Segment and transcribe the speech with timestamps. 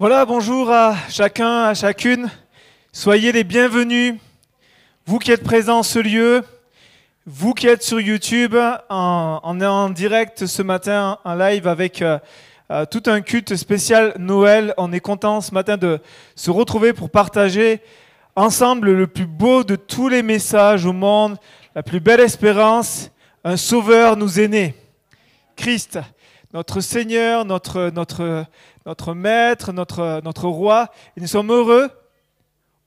[0.00, 2.30] Voilà, bonjour à chacun, à chacune.
[2.92, 4.14] Soyez les bienvenus.
[5.06, 6.44] Vous qui êtes présents en ce lieu,
[7.26, 8.54] vous qui êtes sur YouTube,
[8.90, 12.20] on est en direct ce matin, en live avec euh,
[12.70, 14.72] euh, tout un culte spécial Noël.
[14.76, 15.98] On est content ce matin de
[16.36, 17.80] se retrouver pour partager
[18.36, 21.38] ensemble le plus beau de tous les messages au monde,
[21.74, 23.10] la plus belle espérance.
[23.42, 24.76] Un sauveur nous est né,
[25.56, 25.98] Christ
[26.54, 28.46] notre Seigneur, notre, notre,
[28.88, 30.88] notre Maître, notre, notre Roi.
[31.14, 31.90] Et nous sommes heureux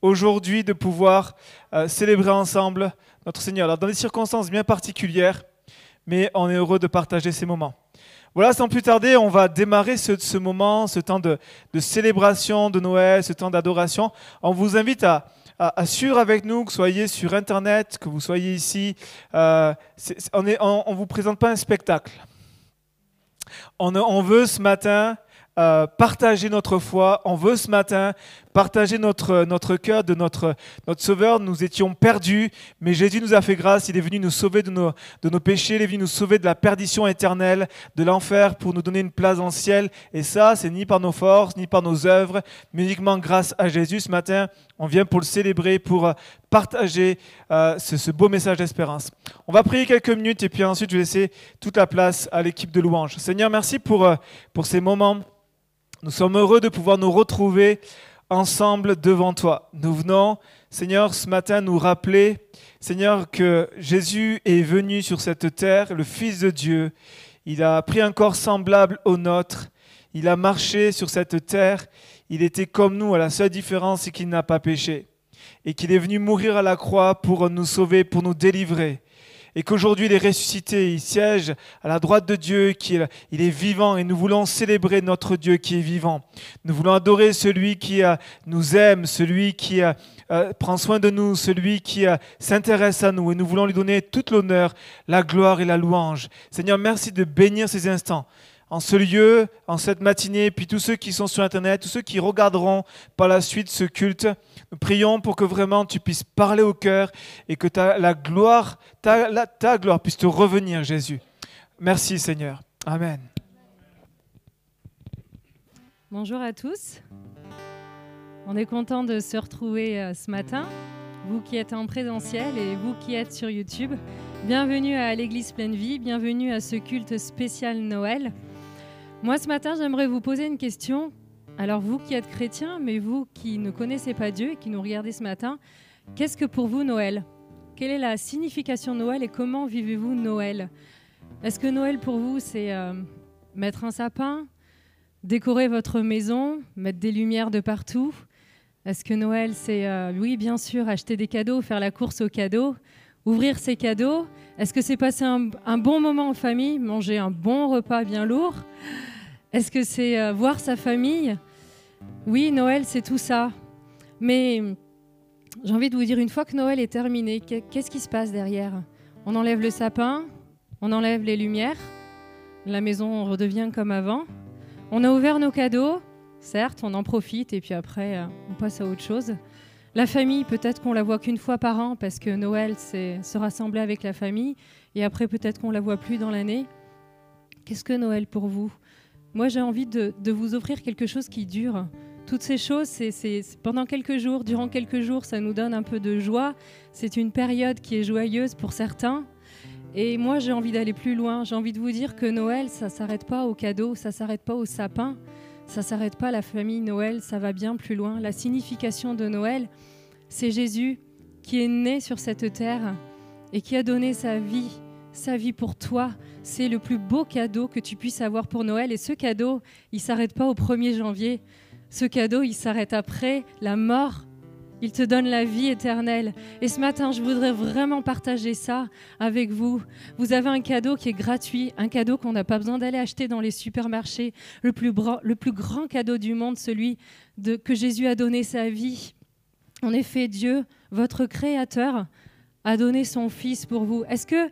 [0.02, 1.36] aujourd'hui de pouvoir
[1.76, 2.92] euh, célébrer ensemble
[3.28, 3.66] notre Seigneur.
[3.66, 5.44] Alors, dans des circonstances bien particulières,
[6.08, 7.76] mais on est heureux de partager ces moments.
[8.34, 11.38] Voilà, sans plus tarder, on va démarrer ce, ce moment, ce temps de,
[11.72, 14.12] de, célébration de Noël, ce temps d'adoration.
[14.42, 15.28] On vous invite à,
[15.60, 18.96] à, suivre avec nous, que vous soyez sur Internet, que vous soyez ici.
[19.36, 19.76] Euh,
[20.34, 22.14] on ne on vous présente pas un spectacle.
[23.78, 25.16] On, on veut ce matin
[25.60, 27.22] euh, partager notre foi.
[27.26, 28.14] On veut ce matin
[28.54, 30.56] partager notre, notre cœur de notre,
[30.88, 31.40] notre Sauveur.
[31.40, 33.90] Nous étions perdus, mais Jésus nous a fait grâce.
[33.90, 35.76] Il est venu nous sauver de nos, de nos péchés.
[35.76, 39.12] Il est venu nous sauver de la perdition éternelle, de l'enfer, pour nous donner une
[39.12, 39.90] place dans le ciel.
[40.14, 42.42] Et ça, c'est ni par nos forces, ni par nos œuvres,
[42.74, 44.00] mais uniquement grâce à Jésus.
[44.00, 44.48] Ce matin,
[44.80, 46.14] on vient pour le célébrer, pour
[46.50, 47.18] partager
[47.52, 49.12] euh, ce, beau message d'espérance.
[49.48, 52.42] On va prier quelques minutes et puis ensuite, je vais laisser toute la place à
[52.42, 53.16] l'équipe de louange.
[53.18, 54.16] Seigneur, merci pour, euh,
[54.54, 55.22] pour ces moments
[56.04, 57.80] nous sommes heureux de pouvoir nous retrouver
[58.32, 59.70] ensemble devant toi.
[59.74, 60.38] Nous venons,
[60.72, 62.40] Seigneur, ce matin nous rappeler,
[62.80, 66.92] Seigneur, que Jésus est venu sur cette terre, le Fils de Dieu.
[67.46, 69.68] Il a pris un corps semblable au nôtre.
[70.16, 71.86] Il a marché sur cette terre.
[72.30, 75.08] Il était comme nous, à la seule différence, c'est qu'il n'a pas péché.
[75.66, 79.02] Et qu'il est venu mourir à la croix pour nous sauver, pour nous délivrer
[79.56, 81.54] et qu'aujourd'hui il est ressuscité, il siège
[81.84, 85.58] à la droite de Dieu, qu'il il est vivant et nous voulons célébrer notre Dieu
[85.58, 86.22] qui est vivant.
[86.66, 88.16] Nous voulons adorer celui qui euh,
[88.46, 89.94] nous aime, celui qui euh,
[90.32, 92.06] euh, prend soin de nous, celui qui
[92.40, 94.74] s'intéresse à nous et nous voulons lui donner toute l'honneur,
[95.08, 96.30] la gloire et la louange.
[96.50, 98.26] Seigneur, merci de bénir ces instants
[98.72, 102.02] en ce lieu, en cette matinée, puis tous ceux qui sont sur Internet, tous ceux
[102.02, 102.84] qui regarderont
[103.18, 104.28] par la suite ce culte.
[104.72, 107.12] Nous prions pour que vraiment tu puisses parler au cœur
[107.50, 111.20] et que ta, gloire, ta, ta gloire puisse te revenir, Jésus.
[111.82, 112.64] Merci Seigneur.
[112.86, 113.20] Amen.
[116.10, 117.02] Bonjour à tous.
[118.48, 120.66] On est content de se retrouver euh, ce matin,
[121.28, 123.92] vous qui êtes en présentiel et vous qui êtes sur YouTube.
[124.46, 128.32] Bienvenue à l'Église Pleine Vie, bienvenue à ce culte spécial Noël.
[129.24, 131.14] Moi, ce matin, j'aimerais vous poser une question.
[131.60, 134.82] Alors, vous qui êtes chrétien, mais vous qui ne connaissez pas Dieu et qui nous
[134.82, 135.60] regardez ce matin,
[136.16, 137.24] qu'est-ce que pour vous Noël?
[137.76, 140.72] Quelle est la signification de Noël et comment vivez-vous Noël?
[141.44, 142.94] Est-ce que Noël pour vous, c'est euh,
[143.54, 144.48] mettre un sapin,
[145.24, 148.16] décorer votre maison, mettre des lumières de partout?
[148.86, 152.30] Est-ce que Noël, c'est, euh, oui, bien sûr, acheter des cadeaux, faire la course aux
[152.30, 152.76] cadeaux,
[153.28, 154.26] ouvrir ses cadeaux?
[154.58, 158.26] Est-ce que c'est passer un, un bon moment en famille, manger un bon repas bien
[158.26, 158.56] lourd?
[159.54, 161.38] Est-ce que c'est euh, voir sa famille?
[162.26, 163.52] Oui, Noël, c'est tout ça.
[164.20, 164.62] Mais
[165.64, 168.32] j'ai envie de vous dire, une fois que Noël est terminé, qu'est-ce qui se passe
[168.32, 168.84] derrière?
[169.26, 170.24] On enlève le sapin,
[170.82, 171.78] on enlève les lumières,
[172.66, 174.24] la maison redevient comme avant.
[174.92, 176.02] On a ouvert nos cadeaux,
[176.40, 179.36] certes, on en profite et puis après, euh, on passe à autre chose.
[179.94, 183.38] La famille, peut-être qu'on la voit qu'une fois par an parce que Noël, c'est se
[183.38, 184.56] rassembler avec la famille
[184.96, 186.66] et après, peut-être qu'on la voit plus dans l'année.
[187.66, 188.72] Qu'est-ce que Noël pour vous?
[189.34, 191.88] Moi, j'ai envie de, vous offrir quelque chose qui dure.
[192.26, 196.00] Toutes ces choses, c'est pendant quelques jours, durant quelques jours, ça nous donne un peu
[196.00, 196.54] de joie.
[196.92, 199.26] C'est une période qui est joyeuse pour certains.
[199.96, 201.44] Et moi, j'ai envie d'aller plus loin.
[201.44, 204.56] J'ai envie de vous dire que Noël, ça s'arrête pas aux cadeaux, ça s'arrête pas
[204.56, 205.18] au sapin,
[205.66, 208.20] ça s'arrête pas à la famille Noël, ça va bien plus loin.
[208.20, 209.68] La signification de Noël,
[210.30, 211.00] c'est Jésus
[211.42, 212.96] qui est né sur cette terre
[213.52, 214.82] et qui a donné sa vie
[215.14, 216.12] sa vie pour toi.
[216.44, 218.92] C'est le plus beau cadeau que tu puisses avoir pour Noël.
[218.92, 221.40] Et ce cadeau, il s'arrête pas au 1er janvier.
[221.92, 224.26] Ce cadeau, il s'arrête après la mort.
[224.82, 226.34] Il te donne la vie éternelle.
[226.60, 228.88] Et ce matin, je voudrais vraiment partager ça
[229.20, 229.84] avec vous.
[230.18, 233.28] Vous avez un cadeau qui est gratuit, un cadeau qu'on n'a pas besoin d'aller acheter
[233.28, 234.34] dans les supermarchés.
[234.64, 236.98] Le plus, le plus grand cadeau du monde, celui
[237.38, 239.14] de, que Jésus a donné sa vie.
[239.84, 242.08] En effet, Dieu, votre Créateur,
[242.64, 244.04] a donné son Fils pour vous.
[244.10, 244.50] Est-ce que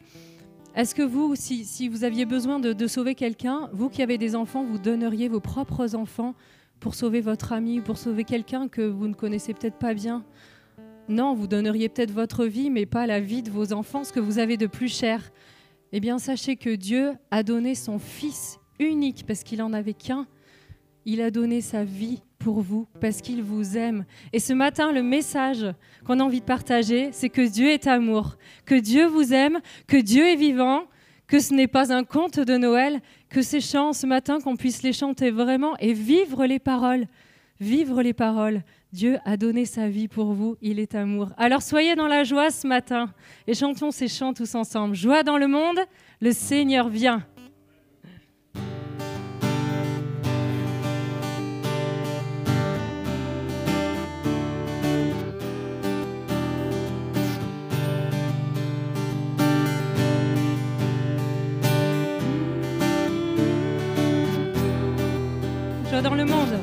[0.75, 4.63] est-ce que vous, si, vous aviez besoin de, sauver quelqu'un, vous qui avez des enfants,
[4.63, 6.35] vous donneriez vos propres enfants
[6.79, 10.23] pour sauver votre ami ou pour sauver quelqu'un que vous ne connaissez peut-être pas bien?
[11.07, 14.19] Non, vous donneriez peut-être votre vie, mais pas la vie de vos enfants, ce que
[14.19, 15.31] vous avez de plus cher.
[15.91, 20.27] Eh bien, sachez que Dieu a donné son Fils unique, parce qu'il n'en avait qu'un.
[21.05, 24.05] Il a donné sa vie pour vous, parce qu'il vous aime.
[24.33, 25.65] Et ce matin, le message
[26.05, 29.97] qu'on a envie de partager, c'est que Dieu est amour, que Dieu vous aime, que
[29.97, 30.83] Dieu est vivant,
[31.27, 34.81] que ce n'est pas un conte de Noël, que ces chants ce matin, qu'on puisse
[34.81, 37.05] les chanter vraiment et vivre les paroles.
[37.59, 38.63] Vivre les paroles.
[38.93, 41.29] Dieu a donné sa vie pour vous, il est amour.
[41.37, 43.13] Alors soyez dans la joie ce matin
[43.45, 44.95] et chantons ces chants tous ensemble.
[44.95, 45.79] Joie dans le monde,
[46.21, 47.23] le Seigneur vient.
[65.99, 66.57] Joie dans le monde.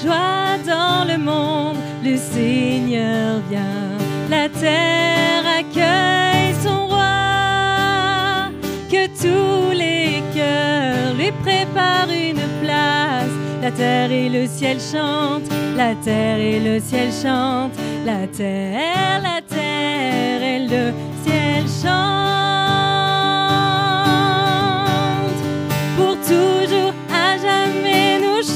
[0.00, 3.98] Joie dans le monde, le Seigneur vient.
[4.30, 8.50] La terre accueille son roi.
[8.88, 13.34] Que tous les cœurs lui préparent une place.
[13.60, 19.40] La terre et le ciel chantent, la terre et le ciel chantent, la terre, la
[19.42, 20.92] terre et le
[21.24, 22.63] ciel chantent.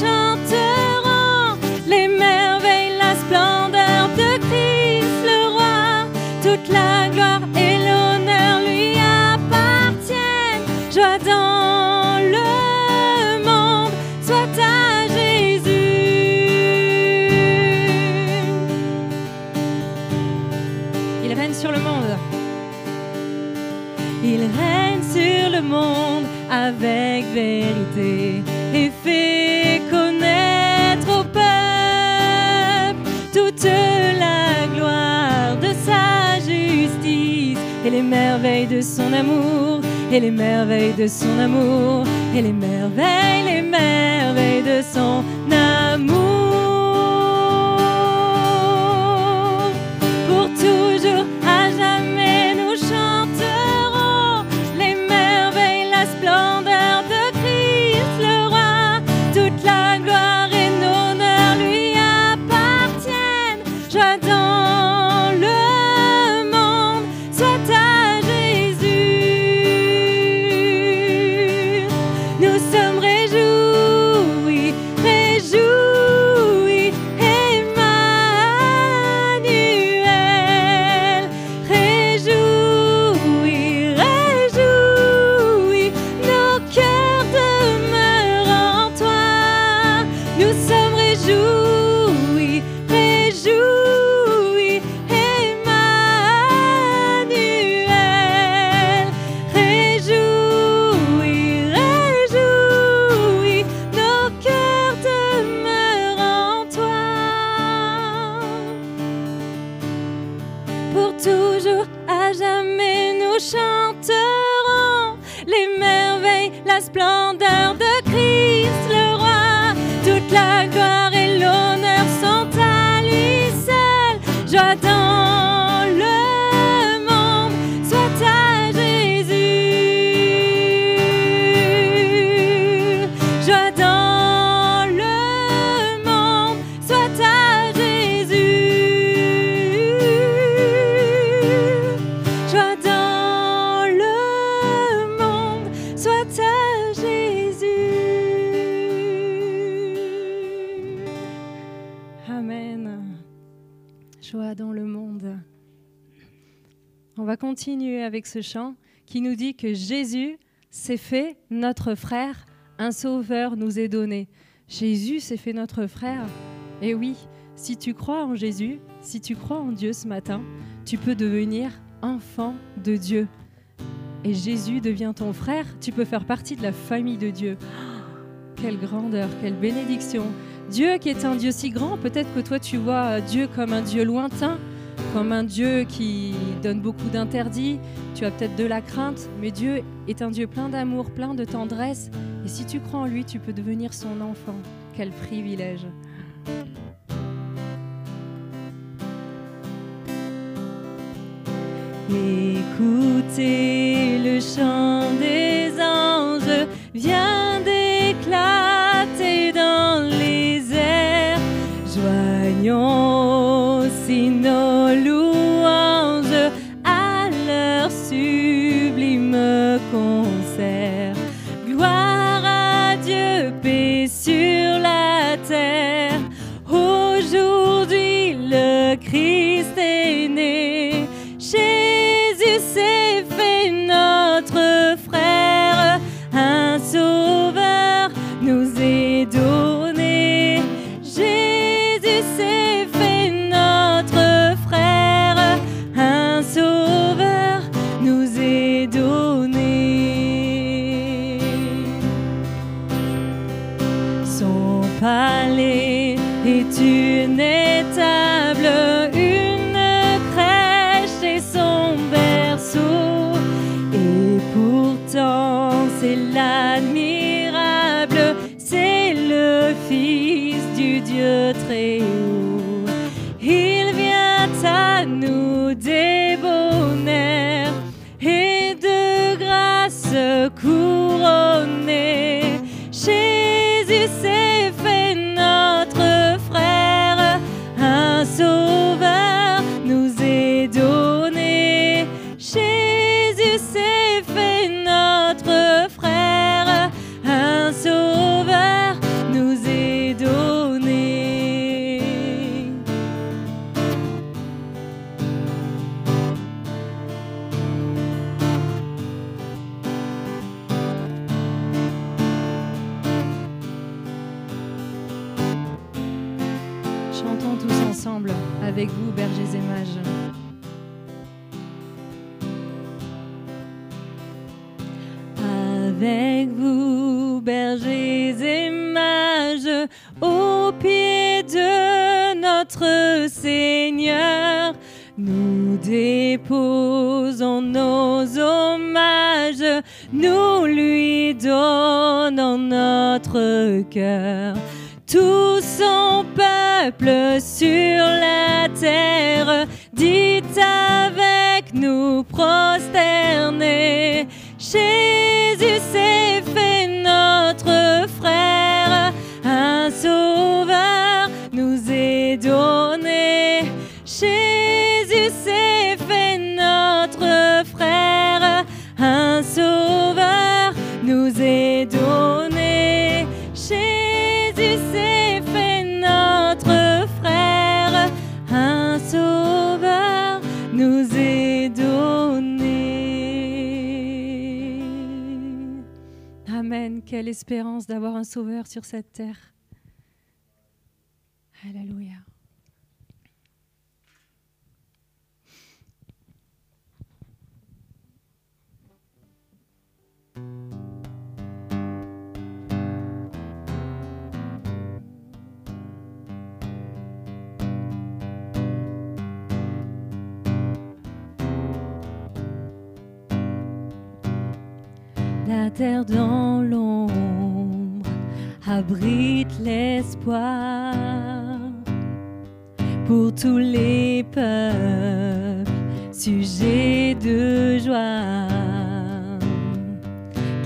[0.01, 6.07] Chanterons les merveilles, la splendeur de Christ le roi.
[6.43, 8.93] Toute la gloire et l'honneur lui
[9.33, 10.65] appartiennent.
[10.93, 13.93] Joie dans le monde,
[14.27, 15.69] soit à Jésus.
[21.25, 22.17] Il règne sur le monde.
[24.23, 29.58] Il règne sur le monde avec vérité et fait
[38.09, 44.63] merveilles de son amour et les merveilles de son amour et les merveilles, les merveilles
[44.63, 46.58] de son amour.
[158.03, 158.75] Avec ce chant
[159.05, 160.37] qui nous dit que Jésus
[160.69, 162.45] s'est fait notre frère,
[162.77, 164.27] un sauveur nous est donné.
[164.67, 166.25] Jésus s'est fait notre frère.
[166.81, 167.15] Et oui,
[167.55, 170.41] si tu crois en Jésus, si tu crois en Dieu ce matin,
[170.85, 173.27] tu peux devenir enfant de Dieu.
[174.23, 177.57] Et Jésus devient ton frère, tu peux faire partie de la famille de Dieu.
[177.61, 180.23] Oh, quelle grandeur, quelle bénédiction.
[180.69, 183.81] Dieu qui est un Dieu si grand, peut-être que toi tu vois Dieu comme un
[183.81, 184.59] Dieu lointain,
[185.13, 187.79] comme un Dieu qui donne beaucoup d'interdits,
[188.15, 191.45] tu as peut-être de la crainte, mais Dieu est un Dieu plein d'amour, plein de
[191.45, 192.11] tendresse.
[192.45, 194.55] Et si tu crois en lui, tu peux devenir son enfant.
[194.95, 195.85] Quel privilège.
[202.09, 211.39] Écoutez le chant des anges vient d'éclater dans les airs.
[211.85, 214.78] Joignons aussi nos
[345.07, 349.08] Tout son peuple sur la terre,
[387.19, 389.53] Quelle espérance d'avoir un sauveur sur cette terre.
[391.67, 392.08] Alléluia.
[415.49, 418.07] La terre dans l'ombre
[418.67, 420.93] abrite l'espoir
[423.07, 425.71] pour tous les peuples,
[426.11, 428.47] sujet de joie.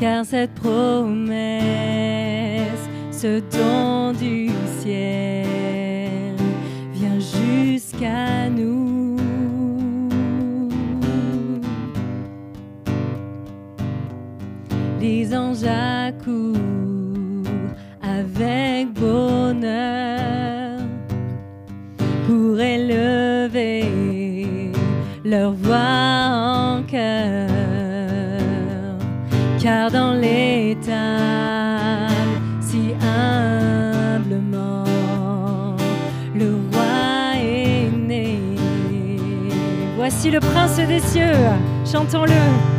[0.02, 1.64] Car cette promesse,
[3.10, 4.50] ce don du
[4.82, 6.36] ciel,
[6.92, 8.93] vient jusqu'à nous.
[15.04, 15.66] Les anges
[18.02, 20.80] avec bonheur
[22.26, 23.84] pour élever
[25.26, 27.50] leur voix en cœur.
[29.62, 30.94] Car dans l'étable,
[32.62, 34.86] si humblement,
[36.34, 38.40] le roi est né.
[39.98, 41.36] Voici le prince des cieux,
[41.86, 42.73] chantons-le.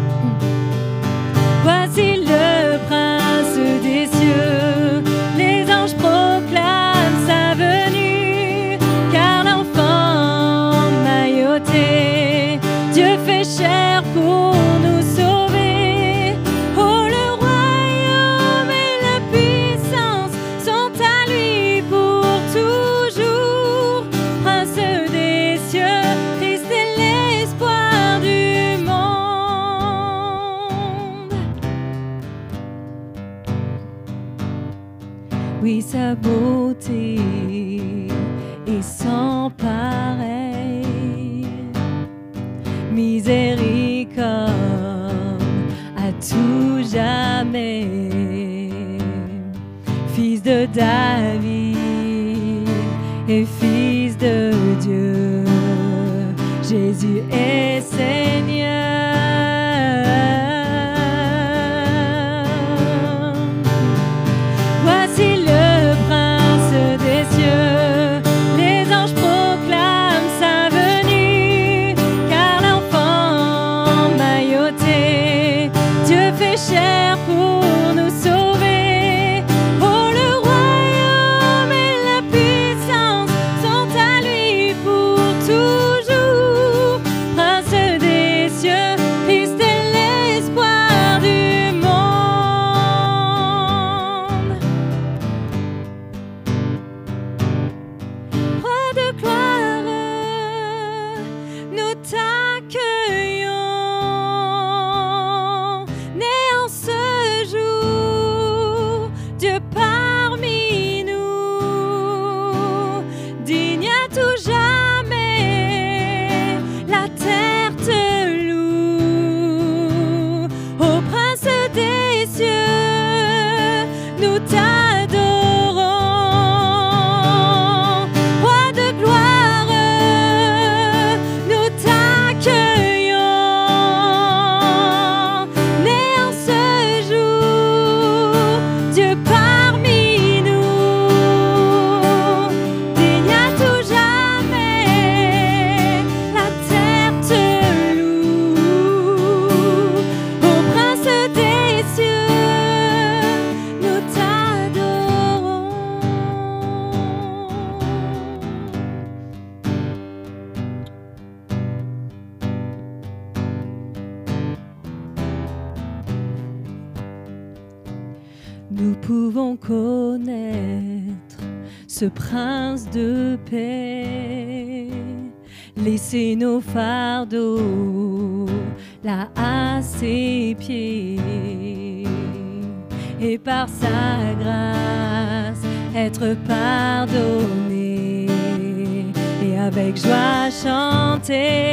[38.67, 40.87] Est sans pareil.
[42.93, 44.23] Miséricorde
[45.97, 47.89] à tout jamais.
[50.15, 51.44] Fils de David
[183.69, 185.63] sa grâce
[185.97, 188.27] être pardonné
[189.43, 191.65] et avec joie chanter.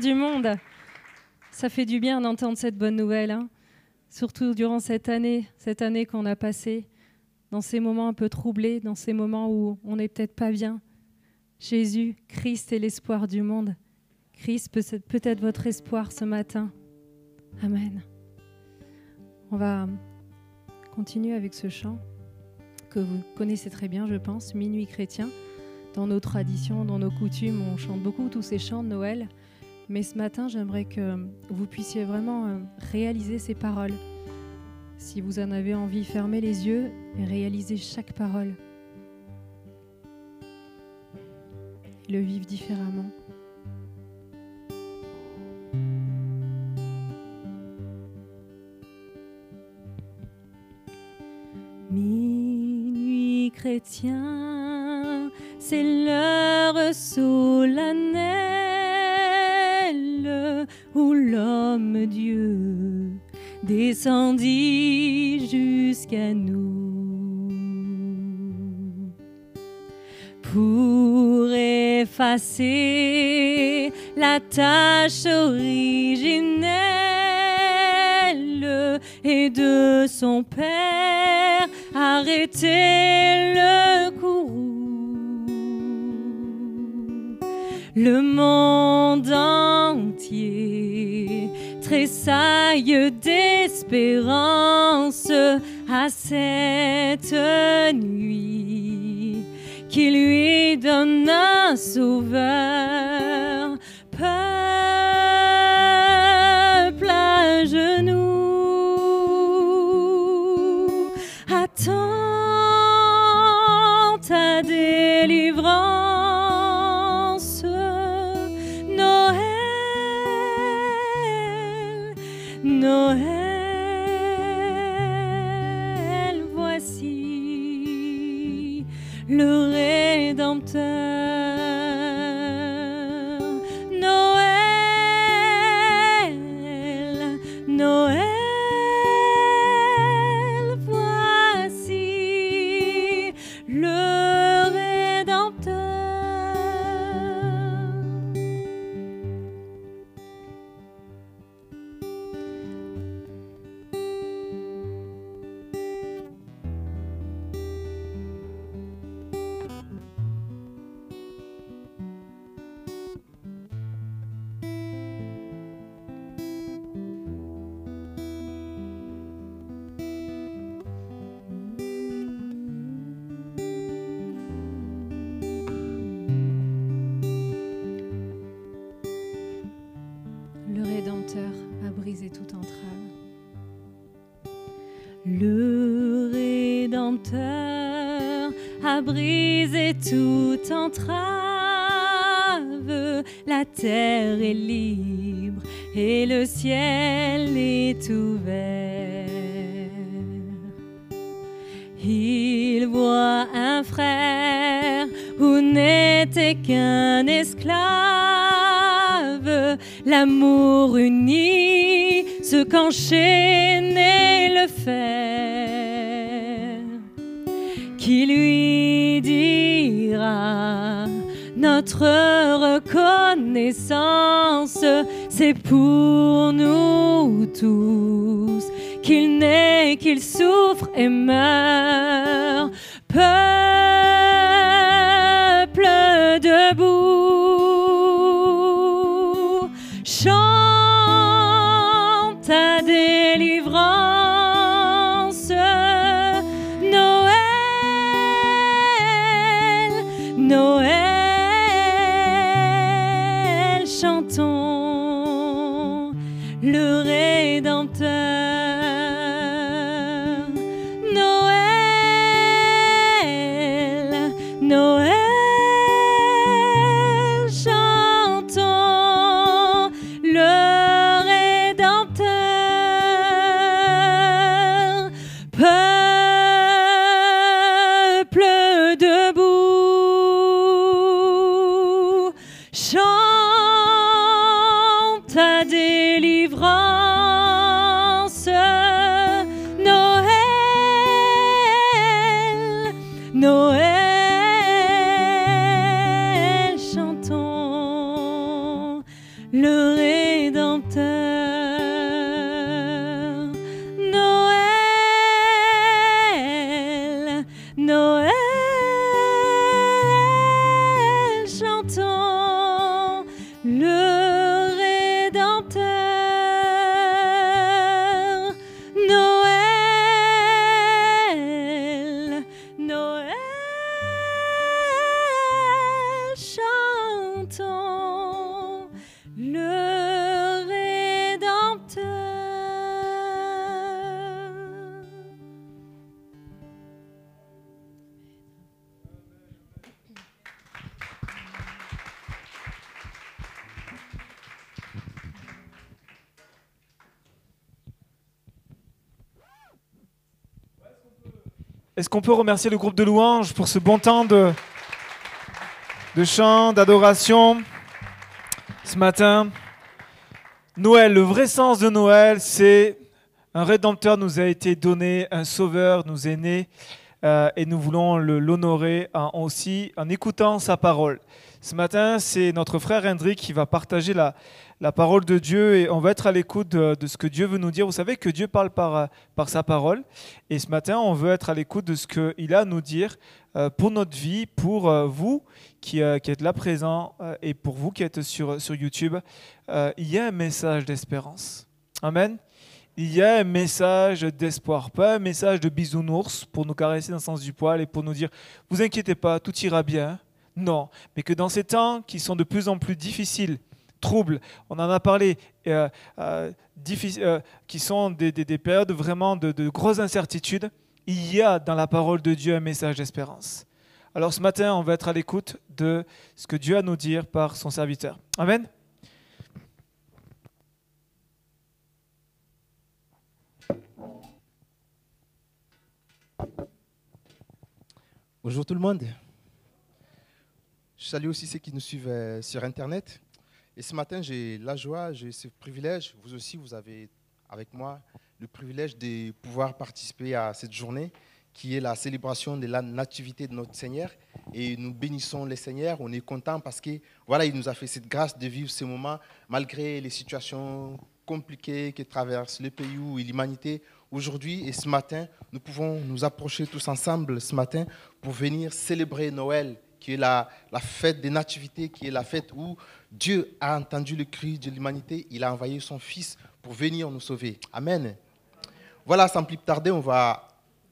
[0.00, 0.56] Du monde.
[1.50, 3.48] Ça fait du bien d'entendre cette bonne nouvelle, hein.
[4.10, 6.88] surtout durant cette année, cette année qu'on a passée,
[7.50, 10.80] dans ces moments un peu troublés, dans ces moments où on n'est peut-être pas bien.
[11.58, 13.74] Jésus, Christ est l'espoir du monde.
[14.34, 16.72] Christ peut être votre espoir ce matin.
[17.62, 18.02] Amen.
[19.50, 19.88] On va
[20.94, 21.98] continuer avec ce chant
[22.90, 25.28] que vous connaissez très bien, je pense, Minuit chrétien.
[25.94, 29.28] Dans nos traditions, dans nos coutumes, on chante beaucoup tous ces chants de Noël.
[29.90, 31.16] Mais ce matin, j'aimerais que
[31.48, 32.58] vous puissiez vraiment euh,
[32.92, 33.94] réaliser ces paroles.
[34.98, 38.54] Si vous en avez envie, fermez les yeux et réalisez chaque parole.
[42.08, 43.10] Le vivre différemment.
[51.90, 58.79] Minuit chrétien, c'est l'heure solennelle
[60.94, 63.10] où l'homme Dieu
[63.62, 66.70] descendit jusqu'à nous
[70.42, 72.60] pour effacer
[74.16, 76.70] la tâche originelle
[79.24, 84.99] et de son Père arrêter le courroux.
[87.96, 91.48] Le monde entier
[91.82, 95.28] tressaille d'espérance
[95.90, 97.34] à cette
[97.94, 99.42] nuit
[99.88, 103.76] qui lui donne un sauveur.
[104.12, 104.28] Peuple
[107.08, 108.20] à genoux,
[111.48, 112.29] attends
[256.62, 258.19] le Rédempteur.
[352.10, 354.52] Est-ce qu'on peut remercier le groupe de louanges pour ce bon temps de,
[356.16, 357.62] de chant, d'adoration
[358.82, 359.48] ce matin?
[360.76, 362.98] Noël, le vrai sens de Noël, c'est
[363.54, 366.68] un rédempteur nous a été donné, un sauveur nous est né,
[367.24, 371.20] euh, et nous voulons l'honorer aussi en écoutant sa parole.
[371.62, 374.34] Ce matin, c'est notre frère Hendrik qui va partager la,
[374.92, 377.70] parole de Dieu et on va être à l'écoute de, ce que Dieu veut nous
[377.70, 377.84] dire.
[377.84, 379.10] Vous savez que Dieu parle par,
[379.46, 380.02] sa parole
[380.48, 383.16] et ce matin, on veut être à l'écoute de ce qu'il a à nous dire
[383.56, 385.42] euh, pour notre vie, pour euh, vous
[385.82, 389.16] qui, êtes là présents euh, et pour vous qui êtes sur, sur YouTube.
[389.68, 391.66] Il y a un message d'espérance.
[392.02, 392.38] Amen.
[393.02, 397.16] Il y a un message d'espoir, pas un message de bisounours pour nous caresser dans
[397.16, 398.28] le sens du poil et pour nous dire
[398.68, 400.18] vous inquiétez pas, tout ira bien.
[400.54, 403.56] Non, mais que dans ces temps qui sont de plus en plus difficiles,
[404.02, 406.52] troubles, on en a parlé, euh, euh,
[407.20, 410.70] euh, qui sont des, des- des périodes vraiment de grosses incertitudes,
[411.06, 413.64] il y a dans la parole de Dieu un message d'espérance.
[414.14, 416.04] Alors ce matin, on va être à l'écoute de
[416.36, 418.18] ce que Dieu a à nous dire par son serviteur.
[418.36, 418.66] Amen.
[428.42, 429.04] Bonjour tout le monde.
[430.96, 433.20] Je salue aussi ceux qui nous suivent euh, sur Internet.
[433.76, 437.10] Et ce matin, j'ai la joie, j'ai ce privilège, vous aussi, vous avez
[437.50, 438.00] avec moi
[438.38, 441.12] le privilège de pouvoir participer à cette journée
[441.52, 444.10] qui est la célébration de la nativité de notre Seigneur.
[444.54, 447.86] Et nous bénissons le Seigneur, on est content parce que voilà, il nous a fait
[447.86, 449.18] cette grâce de vivre ce moment
[449.50, 454.66] malgré les situations compliquées que traverse le pays ou l'humanité aujourd'hui.
[454.68, 457.86] Et ce matin, nous pouvons nous approcher tous ensemble ce matin
[458.20, 462.50] pour venir célébrer Noël, qui est la, la fête des nativités, qui est la fête
[462.54, 462.76] où
[463.10, 465.26] Dieu a entendu le cri de l'humanité.
[465.30, 467.58] Il a envoyé son Fils pour venir nous sauver.
[467.72, 468.14] Amen.
[469.06, 470.48] Voilà, sans plus tarder, on va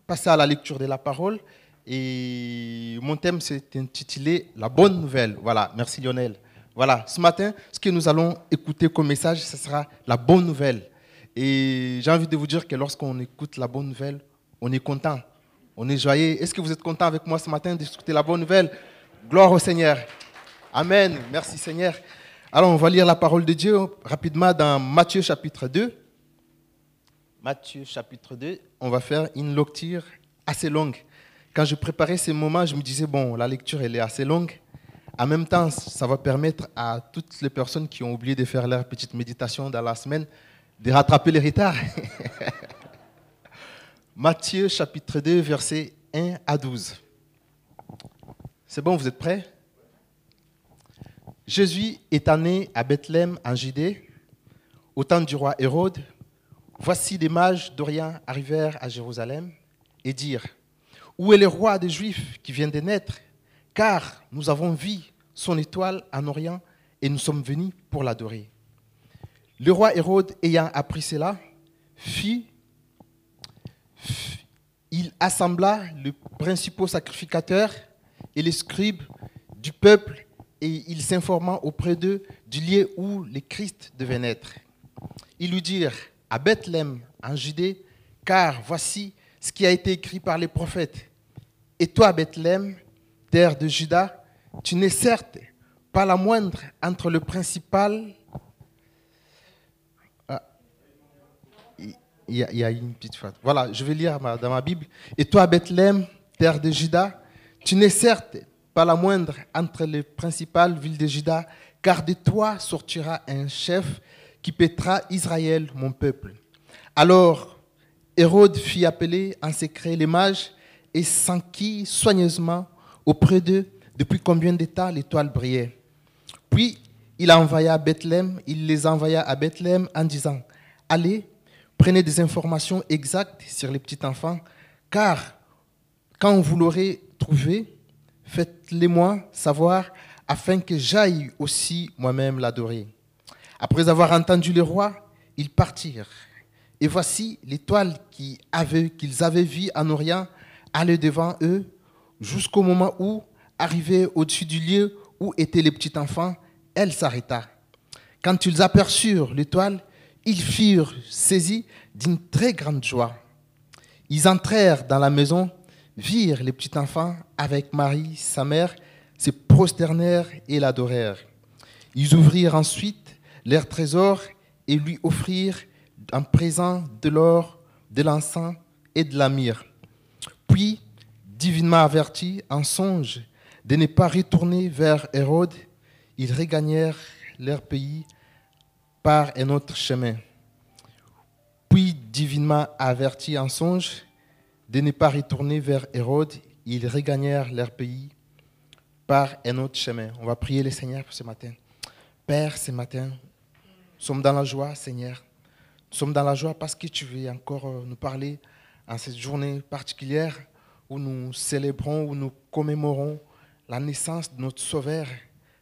[0.06, 1.38] passer à la lecture de la parole.
[1.86, 5.38] Et mon thème, c'est intitulé La bonne nouvelle.
[5.40, 6.36] Voilà, merci Lionel.
[6.74, 10.88] Voilà, ce matin, ce que nous allons écouter comme message, ce sera la bonne nouvelle.
[11.36, 14.20] Et j'ai envie de vous dire que lorsqu'on écoute la bonne nouvelle,
[14.60, 15.20] on est content.
[15.76, 16.42] On est joyeux.
[16.42, 18.70] Est-ce que vous êtes content avec moi ce matin d'écouter la bonne nouvelle?
[19.30, 19.98] Gloire au Seigneur.
[20.72, 21.16] Amen.
[21.30, 21.94] Merci Seigneur.
[22.50, 25.94] Alors, on va lire la parole de Dieu rapidement dans Matthieu chapitre 2.
[27.42, 28.58] Matthieu chapitre 2.
[28.80, 30.02] On va faire une lecture
[30.46, 30.96] assez longue.
[31.54, 34.58] Quand je préparais ces moments, je me disais, bon, la lecture, elle est assez longue.
[35.18, 38.66] En même temps, ça va permettre à toutes les personnes qui ont oublié de faire
[38.66, 40.26] leur petite méditation dans la semaine
[40.78, 41.74] de rattraper les retards.
[44.16, 46.94] Matthieu chapitre 2, versets 1 à 12.
[48.66, 49.44] C'est bon, vous êtes prêts?
[51.46, 54.08] Jésus est né à Bethléem en Judée,
[54.94, 55.98] au temps du roi Hérode.
[56.78, 59.50] Voici des mages d'Orient arrivèrent à Jérusalem
[60.04, 60.46] et dirent
[61.16, 63.18] Où est le roi des Juifs qui vient de naître?
[63.74, 64.98] Car nous avons vu
[65.34, 66.60] son étoile en Orient
[67.00, 68.50] et nous sommes venus pour l'adorer.
[69.60, 71.36] Le roi Hérode, ayant appris cela,
[71.96, 72.46] fit,
[74.90, 77.74] il assembla les principaux sacrificateurs
[78.34, 79.02] et les scribes
[79.56, 80.26] du peuple
[80.60, 84.54] et il s'informa auprès d'eux du lieu où le Christ devait naître.
[85.38, 85.96] Ils lui dirent
[86.30, 87.84] à Bethléem, en Judée,
[88.24, 91.08] car voici ce qui a été écrit par les prophètes.
[91.78, 92.76] Et toi, Bethléem,
[93.30, 94.24] terre de Juda,
[94.64, 95.38] tu n'es certes
[95.92, 98.14] pas la moindre entre le principal.
[100.28, 100.42] Ah,
[102.28, 103.34] il y, a une petite faute.
[103.42, 104.86] Voilà, je vais lire dans ma Bible.
[105.16, 106.06] Et toi, Bethléem,
[106.38, 107.20] terre de Juda,
[107.64, 108.36] tu n'es certes
[108.74, 111.46] pas la moindre entre les principales villes de Juda,
[111.82, 114.00] car de toi sortira un chef
[114.42, 116.34] qui pètera Israël, mon peuple.
[116.94, 117.58] Alors,
[118.16, 120.50] Hérode fit appeler en secret les mages
[120.92, 122.66] et s'enquit soigneusement
[123.06, 125.78] auprès d'eux depuis combien d'états l'étoile brillait.
[126.50, 126.78] Puis
[127.18, 130.40] il envoya Bethléem, il les envoya à Bethléem en disant
[130.88, 131.28] Allez,
[131.78, 134.40] prenez des informations exactes sur les petits enfants,
[134.90, 135.34] car
[136.18, 137.74] quand vous l'aurez trouvé,
[138.24, 139.86] faites-les-moi savoir
[140.26, 142.86] afin que j'aille aussi moi-même l'adorer.
[143.58, 146.10] Après avoir entendu le roi, ils partirent.
[146.80, 150.26] Et voici l'étoile qu'ils avaient, qu'ils avaient vue en Orient
[150.72, 151.64] aller devant eux
[152.20, 153.22] jusqu'au moment où,
[153.58, 156.36] arrivée au-dessus du lieu où étaient les petits enfants,
[156.74, 157.48] elle s'arrêta.
[158.22, 159.82] Quand ils aperçurent l'étoile,
[160.28, 161.64] ils furent saisis
[161.94, 163.14] d'une très grande joie.
[164.10, 165.50] Ils entrèrent dans la maison,
[165.96, 168.76] virent les petits enfants avec Marie, sa mère,
[169.16, 171.18] se prosternèrent et l'adorèrent.
[171.94, 173.16] Ils ouvrirent ensuite
[173.46, 174.22] leurs trésors
[174.66, 175.62] et lui offrirent
[176.12, 177.58] en présent de l'or,
[177.90, 178.54] de l'encens
[178.94, 179.64] et de la myrrhe.
[180.46, 180.82] Puis
[181.24, 183.22] divinement avertis en songe
[183.64, 185.54] de ne pas retourner vers Hérode,
[186.18, 186.98] ils regagnèrent
[187.38, 188.04] leur pays
[189.02, 190.16] par un autre chemin.
[191.68, 194.02] Puis, divinement avertis en songe
[194.68, 196.34] de ne pas retourner vers Hérode,
[196.66, 198.10] ils regagnèrent leur pays
[199.06, 200.10] par un autre chemin.
[200.20, 201.52] On va prier le Seigneur pour ce matin.
[202.26, 205.24] Père, ce matin, nous sommes dans la joie, Seigneur.
[205.90, 208.38] Nous sommes dans la joie parce que tu veux encore euh, nous parler
[208.86, 210.38] en cette journée particulière
[210.90, 213.18] où nous célébrons, où nous commémorons
[213.68, 215.06] la naissance de notre Sauveur,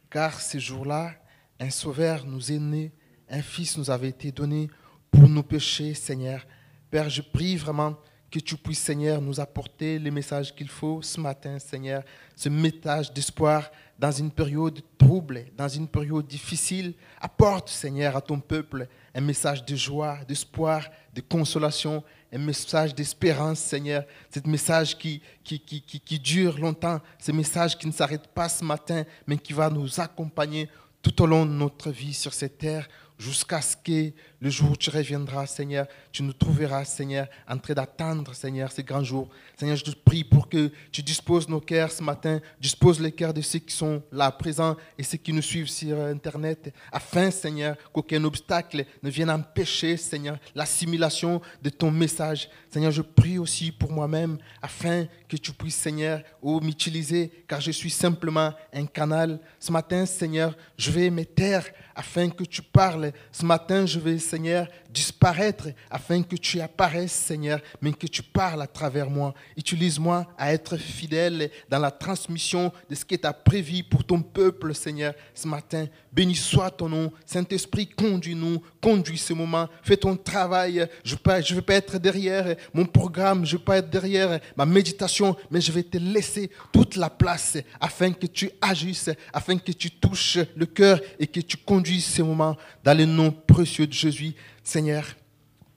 [0.09, 1.13] car ce jour-là,
[1.59, 2.91] un Sauveur nous est né,
[3.29, 4.69] un Fils nous avait été donné
[5.11, 6.45] pour nos péchés, Seigneur.
[6.89, 7.95] Père, je prie vraiment
[8.29, 12.03] que tu puisses, Seigneur, nous apporter les messages qu'il faut ce matin, Seigneur,
[12.35, 16.93] ce message d'espoir dans une période trouble, dans une période difficile.
[17.19, 23.59] Apporte, Seigneur, à ton peuple un message de joie, d'espoir, de consolation, un message d'espérance,
[23.59, 24.03] Seigneur.
[24.29, 28.63] Ce message qui, qui, qui, qui, dure longtemps, ce message qui ne s'arrête pas ce
[28.63, 30.69] matin, mais qui va nous accompagner
[31.01, 32.87] tout au long de notre vie sur cette terre
[33.17, 37.73] jusqu'à ce que le jour où tu reviendras, Seigneur, tu nous trouveras, Seigneur, en train
[37.73, 39.29] d'attendre, Seigneur, ces grands jours.
[39.57, 43.33] Seigneur, je te prie pour que tu disposes nos cœurs ce matin, dispose les cœurs
[43.33, 47.75] de ceux qui sont là présents et ceux qui nous suivent sur Internet, afin, Seigneur,
[47.91, 52.49] qu'aucun obstacle ne vienne empêcher, Seigneur, l'assimilation de ton message.
[52.69, 57.89] Seigneur, je prie aussi pour moi-même, afin que tu puisses, Seigneur, m'utiliser, car je suis
[57.89, 59.39] simplement un canal.
[59.59, 61.65] Ce matin, Seigneur, je vais me taire
[61.95, 63.11] afin que tu parles.
[63.31, 64.67] Ce matin, je vais, Seigneur,
[64.97, 69.35] disparaître afin que tu apparaisses, Seigneur, mais que tu parles à travers moi.
[69.55, 74.73] Utilise-moi à être fidèle dans la transmission de ce qui t'a prévu pour ton peuple,
[74.73, 75.85] Seigneur, ce matin.
[76.11, 77.11] Béni soit ton nom.
[77.27, 79.67] Saint-Esprit, conduis-nous, conduis ce moment.
[79.83, 80.87] Fais ton travail.
[81.03, 84.65] Je ne veux pas être derrière mon programme, je ne veux pas être derrière ma
[84.65, 89.71] méditation, mais je vais te laisser toute la place afin que tu agisses, afin que
[89.71, 93.93] tu touches le cœur et que tu conduises ce moment dans le nom précieux de
[93.93, 94.33] Jésus.
[94.67, 95.05] Seigneur,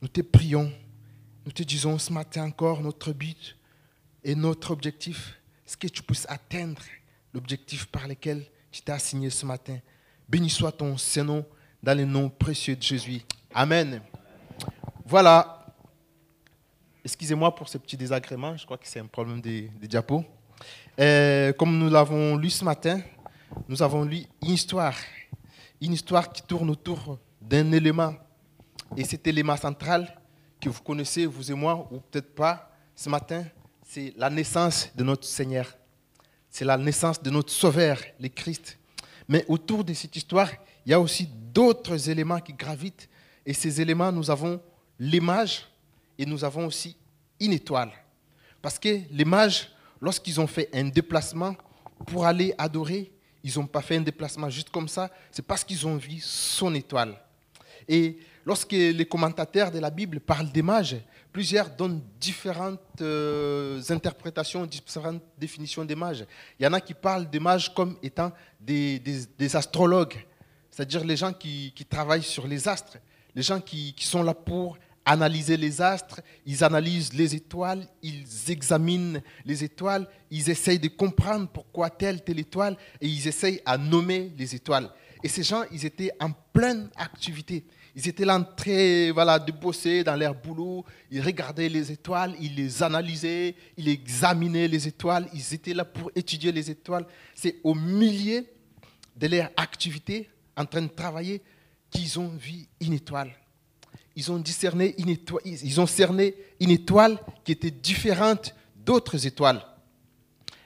[0.03, 0.69] nous te prions,
[1.47, 3.57] nous te disons ce matin encore notre but,
[4.25, 6.83] et notre objectif, c'est que tu puisses atteindre
[7.33, 9.79] l'objectif par lequel tu t'es assigné ce matin.
[10.29, 11.47] Béni soit ton Saint-Nom
[11.81, 13.21] dans le nom précieux de Jésus.
[13.55, 14.03] Amen.
[15.07, 15.65] Voilà.
[17.05, 20.25] Excusez-moi pour ce petit désagrément, je crois que c'est un problème des, des diapos.
[20.99, 23.01] Euh, comme nous l'avons lu ce matin,
[23.69, 24.97] nous avons lu une histoire.
[25.81, 28.17] Une histoire qui tourne autour d'un élément.
[28.97, 30.21] Et cet élément central
[30.61, 33.45] que vous connaissez, vous et moi, ou peut-être pas, ce matin,
[33.87, 35.77] c'est la naissance de notre Seigneur.
[36.51, 38.79] C'est la naissance de notre Sauveur, le Christ.
[39.29, 40.51] Mais autour de cette histoire,
[40.85, 43.09] il y a aussi d'autres éléments qui gravitent.
[43.47, 44.61] Et ces éléments, nous avons
[44.99, 45.67] l'image
[46.19, 46.97] et nous avons aussi
[47.39, 47.93] une étoile.
[48.61, 49.71] Parce que les mages,
[50.01, 51.55] lorsqu'ils ont fait un déplacement
[52.07, 53.13] pour aller adorer,
[53.43, 56.75] ils n'ont pas fait un déplacement juste comme ça, c'est parce qu'ils ont vu son
[56.75, 57.17] étoile.
[57.89, 60.97] Et lorsque les commentateurs de la Bible parlent des mages,
[61.33, 66.25] plusieurs donnent différentes euh, interprétations, différentes définitions des mages.
[66.59, 69.03] Il y en a qui parlent des mages comme étant des,
[69.55, 70.25] astrologues,
[70.71, 72.99] c'est-à-dire les gens qui, travaillent sur les astres,
[73.35, 79.21] les gens qui sont là pour analyser les astres, ils analysent les étoiles, ils examinent
[79.45, 84.33] les étoiles, ils essayent de comprendre pourquoi telle, telle étoile, et ils essayent à nommer
[84.37, 84.91] les étoiles.
[85.23, 87.65] Et ces gens, ils étaient en pleine activité.
[87.97, 92.35] Ils étaient là en train voilà, de bosser dans leur boulot, ils regardaient les étoiles,
[92.41, 97.07] ils les analysaient, ils examinaient les étoiles, ils étaient là pour étudier les étoiles.
[97.35, 98.45] C'est au milieu
[99.17, 101.43] de leur activité, en train de travailler,
[101.91, 103.35] qu'ils ont vu une étoile
[104.17, 109.63] ils ont discerné une étoile, ils ont cerné une étoile qui était différente d'autres étoiles.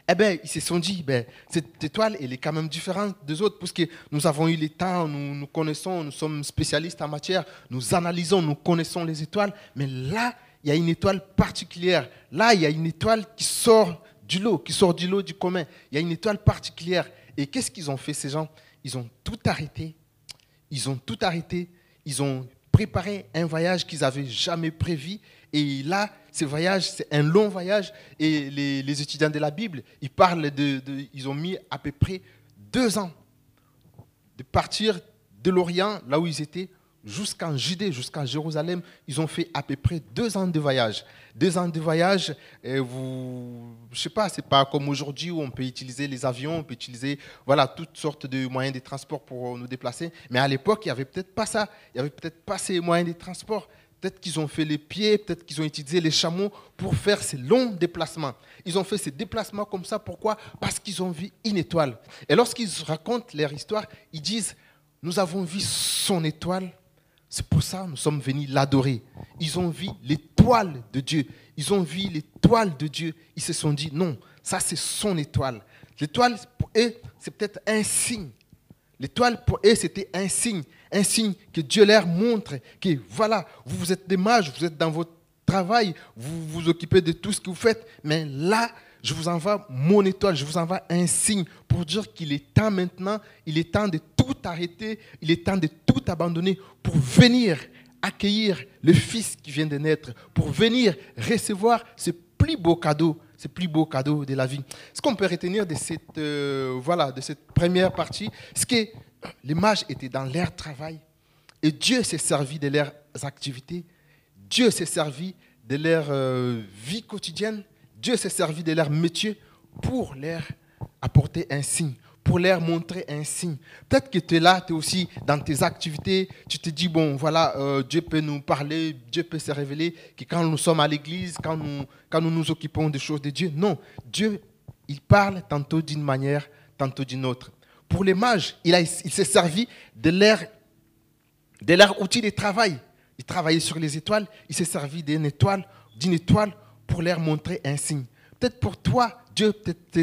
[0.07, 3.41] Eh bien, ils se sont dit, ben, cette étoile, elle est quand même différente des
[3.41, 7.09] autres, parce que nous avons eu le temps, nous, nous connaissons, nous sommes spécialistes en
[7.09, 12.09] matière, nous analysons, nous connaissons les étoiles, mais là, il y a une étoile particulière.
[12.33, 15.35] Là, il y a une étoile qui sort du lot, qui sort du lot du
[15.35, 15.65] commun.
[15.91, 17.07] Il y a une étoile particulière.
[17.37, 18.49] Et qu'est-ce qu'ils ont fait, ces gens?
[18.83, 19.95] Ils ont tout arrêté.
[20.71, 21.69] Ils ont tout arrêté.
[22.07, 25.21] Ils ont préparer un voyage qu'ils n'avaient jamais prévu.
[25.53, 27.93] Et là, ce voyage, c'est un long voyage.
[28.19, 30.81] Et les, étudiants de la Bible, ils parlent de,
[31.13, 32.21] Ils ont mis à peu près
[32.73, 33.13] deux ans
[34.37, 34.99] de partir
[35.45, 36.69] de l'Orient, là où ils étaient,
[37.05, 38.83] jusqu'en Judée, jusqu'en Jérusalem.
[39.07, 41.05] Ils ont fait à peu près deux ans de voyage.
[41.37, 45.51] Deux ans de voyage, vous, je ne sais pas, c'est pas comme aujourd'hui où on
[45.51, 47.17] peut utiliser les avions, on peut utiliser
[47.47, 50.11] voilà, toutes sortes de moyens de transport pour nous déplacer.
[50.31, 51.69] Mais à l'époque, il n'y avait peut-être pas ça.
[51.95, 53.69] Il n'y avait peut-être pas ces moyens de transport.
[54.05, 57.39] Peut-être qu'ils ont fait les pieds, peut-être qu'ils ont utilisé les chameaux pour faire ces
[57.39, 58.35] longs déplacements.
[58.67, 59.99] Ils ont fait ces déplacements comme ça.
[59.99, 60.37] Pourquoi?
[60.61, 61.97] Parce qu'ils ont vu une étoile.
[62.29, 64.57] Et lorsqu'ils racontent leur histoire, ils disent,
[65.03, 66.71] nous avons vu son étoile
[67.31, 69.03] c'est pour ça que nous sommes venus l'adorer.
[69.41, 71.27] Ils ont vu l'étoile de Dieu.
[71.57, 73.15] Ils ont vu l'étoile de Dieu.
[73.35, 75.63] Ils se sont dit, non, ça c'est son étoile.
[75.99, 78.29] L'étoile, pour eux, c'est peut-être un signe.
[79.01, 80.63] L'étoile, pour eux, c'était un signe.
[80.95, 84.79] Un signe que Dieu leur montre que voilà, vous, vous êtes des mages, vous êtes
[84.79, 85.11] dans votre
[85.45, 87.87] travail, vous vous occupez de tout ce que vous faites.
[88.03, 88.71] Mais là,
[89.03, 92.71] je vous envoie mon étoile, je vous envoie un signe pour dire qu'il est temps
[92.71, 97.59] maintenant, il est temps de tout arrêter, il est temps de tout abandonner pour venir
[98.01, 103.49] accueillir le Fils qui vient de naître, pour venir recevoir ce plus beau cadeau, ce
[103.49, 104.61] plus beau cadeau de la vie.
[104.93, 108.91] Ce qu'on peut retenir de cette, euh, voilà, de cette première partie, c'est que
[109.43, 111.01] les mages étaient dans leur travail.
[111.63, 113.85] Et Dieu s'est servi de leurs activités,
[114.49, 115.35] Dieu s'est servi
[115.67, 117.65] de leur euh, vie quotidienne.
[118.01, 119.39] Dieu s'est servi de leur métier
[119.83, 120.43] pour leur
[121.01, 123.57] apporter un signe, pour leur montrer un signe.
[123.89, 127.17] Peut-être que tu es là, tu es aussi dans tes activités, tu te dis, bon,
[127.17, 130.89] voilà, euh, Dieu peut nous parler, Dieu peut se révéler, que quand nous sommes à
[130.89, 134.41] l'église, quand nous, quand nous nous occupons des choses de Dieu, non, Dieu,
[134.87, 136.47] il parle tantôt d'une manière,
[136.77, 137.51] tantôt d'une autre.
[137.89, 140.11] Pour les mages, il, il s'est servi de
[141.75, 142.79] leur, outil de travail.
[143.19, 145.67] Il travaillait sur les étoiles, il s'est servi d'une étoile,
[145.97, 146.53] d'une étoile
[146.87, 148.05] pour leur montrer un signe.
[148.39, 150.03] Peut-être pour toi, Dieu te,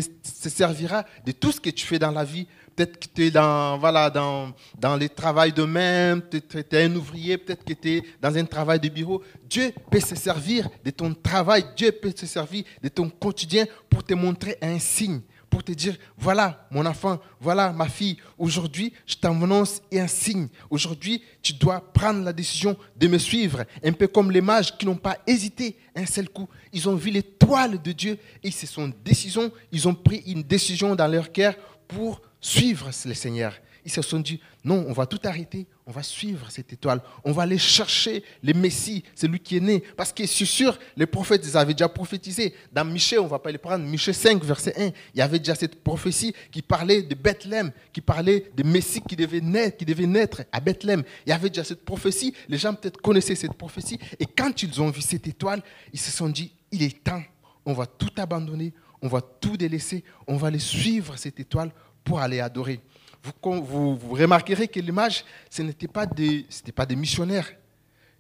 [0.50, 2.48] servira de tout ce que tu fais dans la vie.
[2.76, 6.96] Peut-être que tu es dans, voilà, dans, dans le travail de même, tu es, un
[6.96, 9.22] ouvrier, peut-être que tu es dans un travail de bureau.
[9.50, 14.04] Dieu peut se servir de ton travail, Dieu peut se servir de ton quotidien pour
[14.04, 15.22] te montrer un signe
[15.52, 20.48] pour te dire, voilà mon enfant, voilà ma fille, aujourd'hui je t'annonce un signe.
[20.70, 23.66] Aujourd'hui tu dois prendre la décision de me suivre.
[23.84, 26.48] Un peu comme les mages qui n'ont pas hésité un seul coup.
[26.72, 31.08] Ils ont vu l'étoile de Dieu et ils, décision, ils ont pris une décision dans
[31.08, 31.54] leur cœur
[31.88, 33.54] pour suivre le Seigneur.
[33.84, 37.32] Ils se sont dit, non, on va tout arrêter, on va suivre cette étoile, on
[37.32, 39.84] va aller chercher le Messie, celui qui est né.
[39.98, 42.54] Parce que c'est sûr, les prophètes, avaient déjà prophétisé.
[42.72, 45.40] Dans Michée, on ne va pas les prendre, Michée 5, verset 1, il y avait
[45.40, 49.86] déjà cette prophétie qui parlait de Bethléem, qui parlait de Messie qui devait naître, qui
[49.86, 51.04] devait naître à Bethléem.
[51.26, 54.00] Il y avait déjà cette prophétie, les gens peut-être connaissaient cette prophétie.
[54.20, 57.24] Et quand ils ont vu cette étoile, ils se sont dit, il est temps,
[57.66, 61.72] on va tout abandonner, on va tout délaisser, on va aller suivre cette étoile
[62.04, 62.80] pour aller adorer.
[63.24, 66.46] Vous, remarquerez que l'image, ce n'était pas des,
[66.76, 67.52] pas des missionnaires,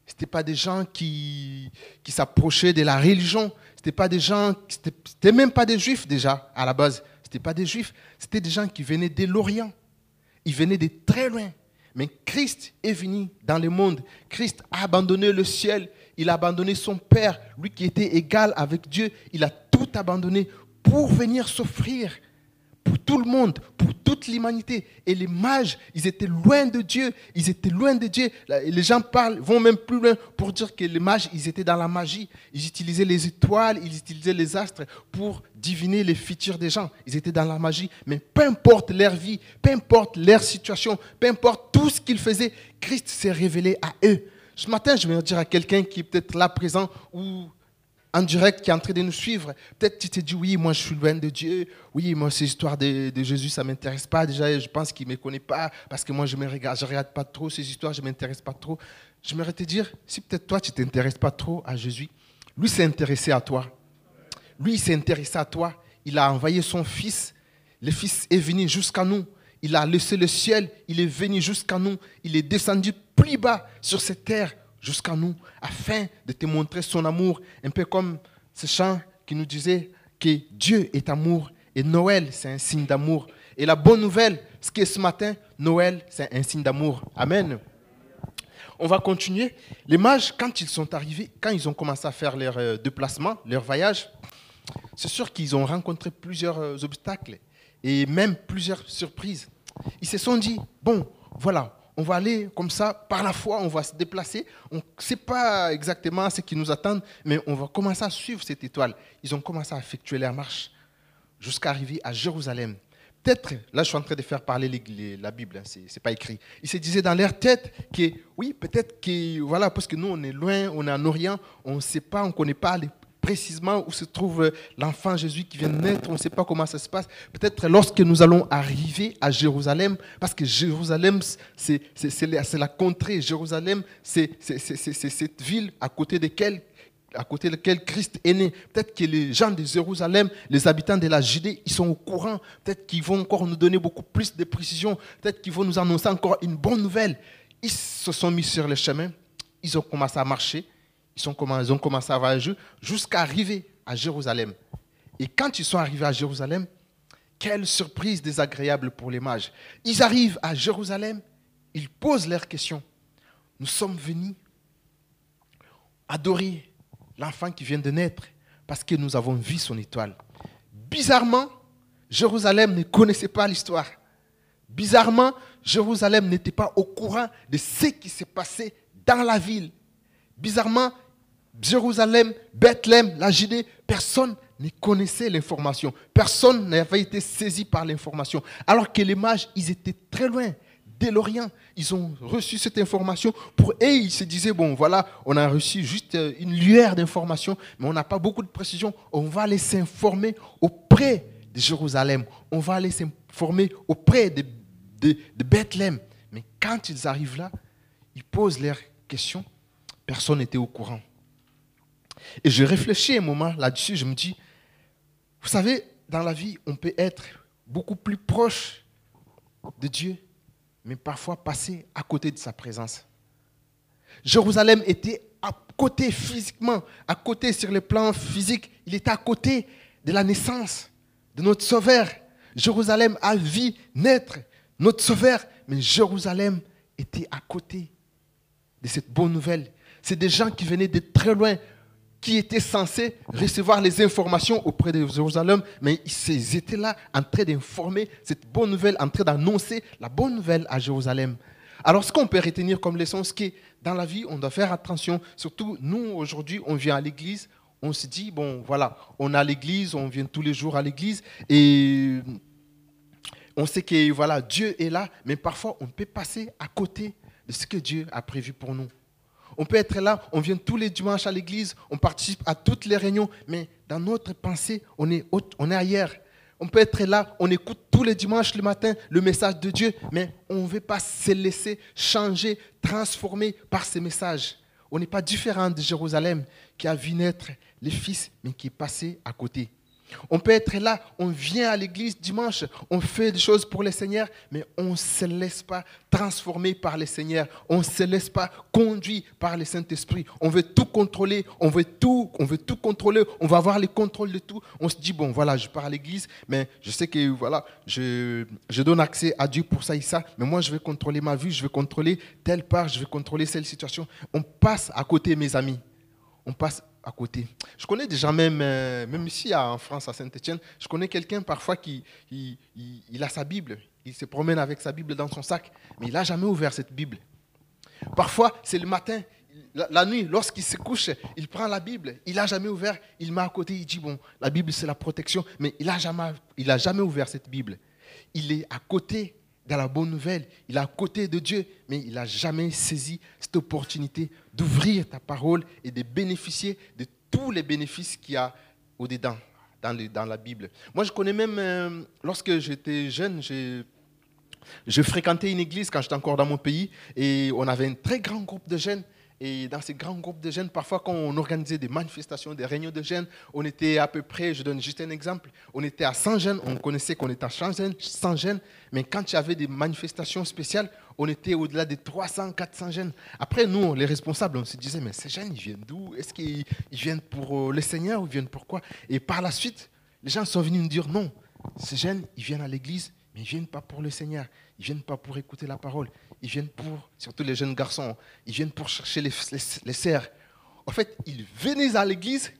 [0.05, 1.71] ce n'était pas des gens qui,
[2.03, 3.51] qui s'approchaient de la religion,
[3.83, 7.39] ce pas des gens, c'était même pas des juifs déjà à la base, ce n'était
[7.39, 9.71] pas des juifs, c'était des gens qui venaient de l'Orient,
[10.45, 11.51] ils venaient de très loin.
[11.93, 14.01] Mais Christ est venu dans le monde.
[14.29, 15.89] Christ a abandonné le ciel.
[16.15, 19.11] Il a abandonné son Père, lui qui était égal avec Dieu.
[19.33, 20.47] Il a tout abandonné
[20.83, 22.13] pour venir s'offrir
[22.83, 23.59] pour tout le monde,
[24.11, 24.85] toute l'humanité.
[25.05, 27.13] Et les mages, ils étaient loin de Dieu.
[27.33, 28.29] Ils étaient loin de Dieu.
[28.49, 31.77] Les gens parlent, vont même plus loin pour dire que les mages, ils étaient dans
[31.77, 32.27] la magie.
[32.53, 34.83] Ils utilisaient les étoiles, ils utilisaient les astres
[35.13, 36.89] pour diviner les futurs des gens.
[37.07, 37.89] Ils étaient dans la magie.
[38.05, 42.51] Mais peu importe leur vie, peu importe leur situation, peu importe tout ce qu'ils faisaient,
[42.81, 44.25] Christ s'est révélé à eux.
[44.57, 47.45] Ce matin, je vais dire à quelqu'un qui est peut-être là présent ou
[48.13, 50.73] en direct qui est en train de nous suivre, peut-être tu te dis oui, moi
[50.73, 54.25] je suis loin de Dieu, oui, moi ces histoires de, Jésus, ça ne m'intéresse pas.
[54.25, 56.85] Déjà, je pense qu'il ne me connaît pas parce que moi je ne regarde, je
[56.85, 58.77] regarde pas trop ces histoires, je ne m'intéresse pas trop.
[59.21, 62.09] J'aimerais te dire, si peut-être toi tu ne t'intéresses pas trop à Jésus,
[62.57, 63.71] lui s'est intéressé à toi.
[64.63, 65.73] Lui, s'est intéressé à toi.
[66.05, 67.33] Il a envoyé son fils.
[67.81, 69.25] Le fils est venu jusqu'à nous.
[69.61, 70.69] Il a laissé le ciel.
[70.87, 71.97] Il est venu jusqu'à nous.
[72.23, 77.05] Il est descendu plus bas sur cette terre jusqu'à nous, afin de te montrer son
[77.05, 78.17] amour, un peu comme
[78.53, 83.27] ce chant qui nous disait que Dieu est amour et Noël, c'est un signe d'amour.
[83.55, 87.03] Et la bonne nouvelle, ce qui est ce matin, Noël, c'est un signe d'amour.
[87.15, 87.59] Amen.
[88.79, 89.55] On va continuer.
[89.87, 93.37] Les mages, quand ils sont arrivés, quand ils ont commencé à faire leur euh, déplacement,
[93.45, 94.09] leur voyage,
[94.95, 97.37] c'est sûr qu'ils ont rencontré plusieurs euh, obstacles
[97.83, 99.47] et même plusieurs surprises.
[100.01, 101.07] Ils se sont dit, bon,
[101.39, 104.47] voilà, on va aller comme ça, par la foi, on va se déplacer.
[104.71, 108.41] On ne sait pas exactement ce qui nous attend, mais on va commencer à suivre
[108.43, 108.95] cette étoile.
[109.21, 110.71] Ils ont commencé à effectuer leur marche
[111.39, 112.75] jusqu'à arriver à Jérusalem.
[113.21, 114.81] Peut-être, là je suis en train de faire parler
[115.21, 116.39] la Bible, hein, ce n'est pas écrit.
[116.63, 120.23] Ils se disaient dans leur tête que, oui, peut-être que, voilà, parce que nous on
[120.23, 122.89] est loin, on est en Orient, on ne sait pas, on ne connaît pas les
[123.21, 126.09] précisément où se trouve euh, l'enfant Jésus qui vient de naître.
[126.09, 127.07] On ne sait pas comment ça se passe.
[127.31, 131.19] Peut-être lorsque nous allons arriver à Jérusalem, parce que Jérusalem,
[131.55, 131.81] c'est
[132.53, 133.21] la, contrée.
[133.21, 136.61] Jérusalem, c'est cette ville à côté de laquelle
[137.13, 138.51] à côté de laquelle Christ est né.
[138.71, 142.39] Peut-être que les gens de Jérusalem, les habitants de la Judée, ils sont au courant.
[142.63, 144.97] Peut-être qu'ils vont encore nous donner beaucoup plus de précisions.
[145.19, 147.19] Peut-être qu'ils vont nous annoncer encore une bonne nouvelle.
[147.61, 149.11] Ils se sont mis sur le chemin.
[149.61, 150.65] Ils ont commencé à marcher.
[151.15, 154.53] Ils, ont commencé à voyager jusqu'à arriver à Jérusalem.
[155.19, 156.65] Et quand ils sont arrivés à Jérusalem,
[157.37, 159.51] quelle surprise désagréable pour les mages.
[159.83, 161.21] Ils arrivent à Jérusalem,
[161.73, 162.83] ils posent leurs questions.
[163.59, 164.35] Nous sommes venus
[166.07, 166.71] adorer
[167.17, 168.23] l'enfant qui vient de naître
[168.67, 170.15] parce que nous avons vu son étoile.
[170.71, 171.47] Bizarrement,
[172.09, 173.87] Jérusalem ne connaissait pas l'histoire.
[174.69, 175.33] Bizarrement,
[175.63, 178.73] Jérusalem n'était pas au courant de ce qui s'est passé
[179.05, 179.71] dans la ville.
[180.41, 180.91] Bizarrement,
[181.61, 185.93] Jérusalem, Bethléem, la Judée, personne ne connaissait l'information.
[186.13, 188.41] Personne n'avait été saisi par l'information.
[188.65, 190.51] Alors que les mages, ils étaient très loin,
[190.99, 191.49] dès l'Orient.
[191.75, 193.33] Ils ont reçu cette information.
[193.55, 197.55] Pour eux, ils se disaient, bon, voilà, on a reçu juste euh, une lueur d'information,
[197.77, 198.93] mais on n'a pas beaucoup de précision.
[199.11, 202.25] On va aller s'informer auprès de Jérusalem.
[202.51, 204.43] On va aller s'informer auprès de,
[205.01, 205.99] de, de Bethléem.
[206.31, 207.51] Mais quand ils arrivent là,
[208.15, 209.43] ils posent leurs questions.
[210.11, 210.99] Personne n'était au courant.
[212.43, 214.35] Et je réfléchis un moment là-dessus, je me dis,
[215.41, 217.23] vous savez, dans la vie, on peut être
[217.65, 218.83] beaucoup plus proche
[219.79, 220.17] de Dieu,
[220.83, 223.05] mais parfois passer à côté de sa présence.
[224.21, 229.65] Jérusalem était à côté physiquement, à côté sur le plan physique, il était à côté
[230.03, 230.89] de la naissance
[231.37, 232.09] de notre Sauveur.
[232.53, 234.39] Jérusalem a vu naître
[234.77, 235.39] notre Sauveur,
[235.69, 236.59] mais Jérusalem
[236.97, 237.89] était à côté
[238.81, 239.71] de cette bonne nouvelle.
[240.01, 241.55] C'est des gens qui venaient de très loin
[242.19, 247.43] qui étaient censés recevoir les informations auprès de Jérusalem, mais ils étaient là en train
[247.43, 251.35] d'informer cette bonne nouvelle, en train d'annoncer la bonne nouvelle à Jérusalem.
[251.83, 254.71] Alors, ce qu'on peut retenir comme leçon, c'est que dans la vie, on doit faire
[254.71, 255.19] attention.
[255.35, 257.49] Surtout, nous, aujourd'hui, on vient à l'église,
[257.81, 261.23] on se dit, bon, voilà, on a l'église, on vient tous les jours à l'église,
[261.49, 262.19] et
[263.57, 267.13] on sait que voilà, Dieu est là, mais parfois on peut passer à côté
[267.47, 268.87] de ce que Dieu a prévu pour nous.
[269.57, 272.85] On peut être là, on vient tous les dimanches à l'église, on participe à toutes
[272.85, 275.25] les réunions, mais dans notre pensée, on est,
[275.59, 276.11] on est ailleurs.
[276.59, 279.93] On peut être là, on écoute tous les dimanches le matin le message de Dieu,
[280.11, 284.57] mais on ne veut pas se laisser changer, transformer par ces messages.
[284.91, 286.45] On n'est pas différent de Jérusalem
[286.77, 287.47] qui a vu naître
[287.81, 289.71] les fils, mais qui est passé à côté.
[290.29, 293.91] On peut être là, on vient à l'église dimanche, on fait des choses pour le
[293.91, 298.29] Seigneur, mais on ne se laisse pas transformer par le Seigneur, on ne se laisse
[298.29, 300.25] pas conduire par le Saint-Esprit.
[300.39, 303.87] On veut tout contrôler, on veut tout, on veut tout contrôler, on va avoir le
[303.87, 304.61] contrôle de tout.
[304.79, 308.45] On se dit, bon, voilà, je pars à l'église, mais je sais que, voilà, je,
[308.81, 311.51] donne accès à Dieu pour ça et ça, mais moi, je vais contrôler ma vie,
[311.51, 314.07] je vais contrôler telle part, je vais contrôler telle situation.
[314.33, 315.79] On passe à côté, mes amis.
[316.45, 317.47] On passe à côté.
[317.77, 321.75] Je connais déjà même, euh, même ici en France, à Saint-Etienne, je connais quelqu'un parfois
[321.75, 326.07] qui il, a sa Bible, il se promène avec sa Bible dans son sac, mais
[326.07, 327.17] il n'a jamais ouvert cette Bible.
[328.15, 329.21] Parfois, c'est le matin,
[329.73, 333.41] la, nuit, lorsqu'il se couche, il prend la Bible, il n'a jamais ouvert, il met
[333.41, 336.77] à côté, il dit, bon, la Bible c'est la protection, mais il n'a jamais, il
[336.77, 337.77] jamais ouvert cette Bible.
[338.33, 339.35] Il est à côté
[339.65, 340.47] dans la bonne nouvelle.
[340.67, 345.19] Il est à côté de Dieu, mais il n'a jamais saisi cette opportunité d'ouvrir ta
[345.19, 348.53] parole et de bénéficier de tous les bénéfices qu'il y a
[348.99, 349.37] au-dedans,
[349.81, 350.69] dans, dans, la Bible.
[350.93, 356.35] Moi, je connais même, euh, lorsque j'étais jeune, je fréquentais une église quand j'étais encore
[356.35, 359.03] dans mon pays et on avait un très grand groupe de jeunes
[359.43, 362.91] et dans ces grands groupes de jeunes, parfois quand on organisait des manifestations, des réunions
[362.91, 363.25] de jeunes,
[363.55, 366.61] on était à peu près, je donne juste un exemple, on était à 100 jeunes,
[366.63, 368.59] on connaissait qu'on était à 100 jeunes,
[368.91, 373.13] mais quand il y avait des manifestations spéciales, on était au-delà de 300, 400 jeunes.
[373.39, 376.13] Après, nous, les responsables, on se disait, mais ces jeunes, ils viennent d'où?
[376.15, 378.79] Est-ce qu'ils viennent pour euh, le Seigneur ou ils viennent pour quoi?
[379.09, 379.89] Et par la suite,
[380.23, 381.31] les gens sont venus nous dire, non,
[381.77, 384.45] ces jeunes, ils viennent à l'église, mais ils ne viennent pas pour le Seigneur,
[384.81, 386.09] ils ne viennent pas pour écouter la parole,
[386.41, 388.17] ils viennent pour, surtout les jeunes garçons,
[388.47, 389.31] ils viennent pour chercher les,
[389.85, 390.27] les, serres.
[390.87, 392.51] En fait, ils venaient à l'église,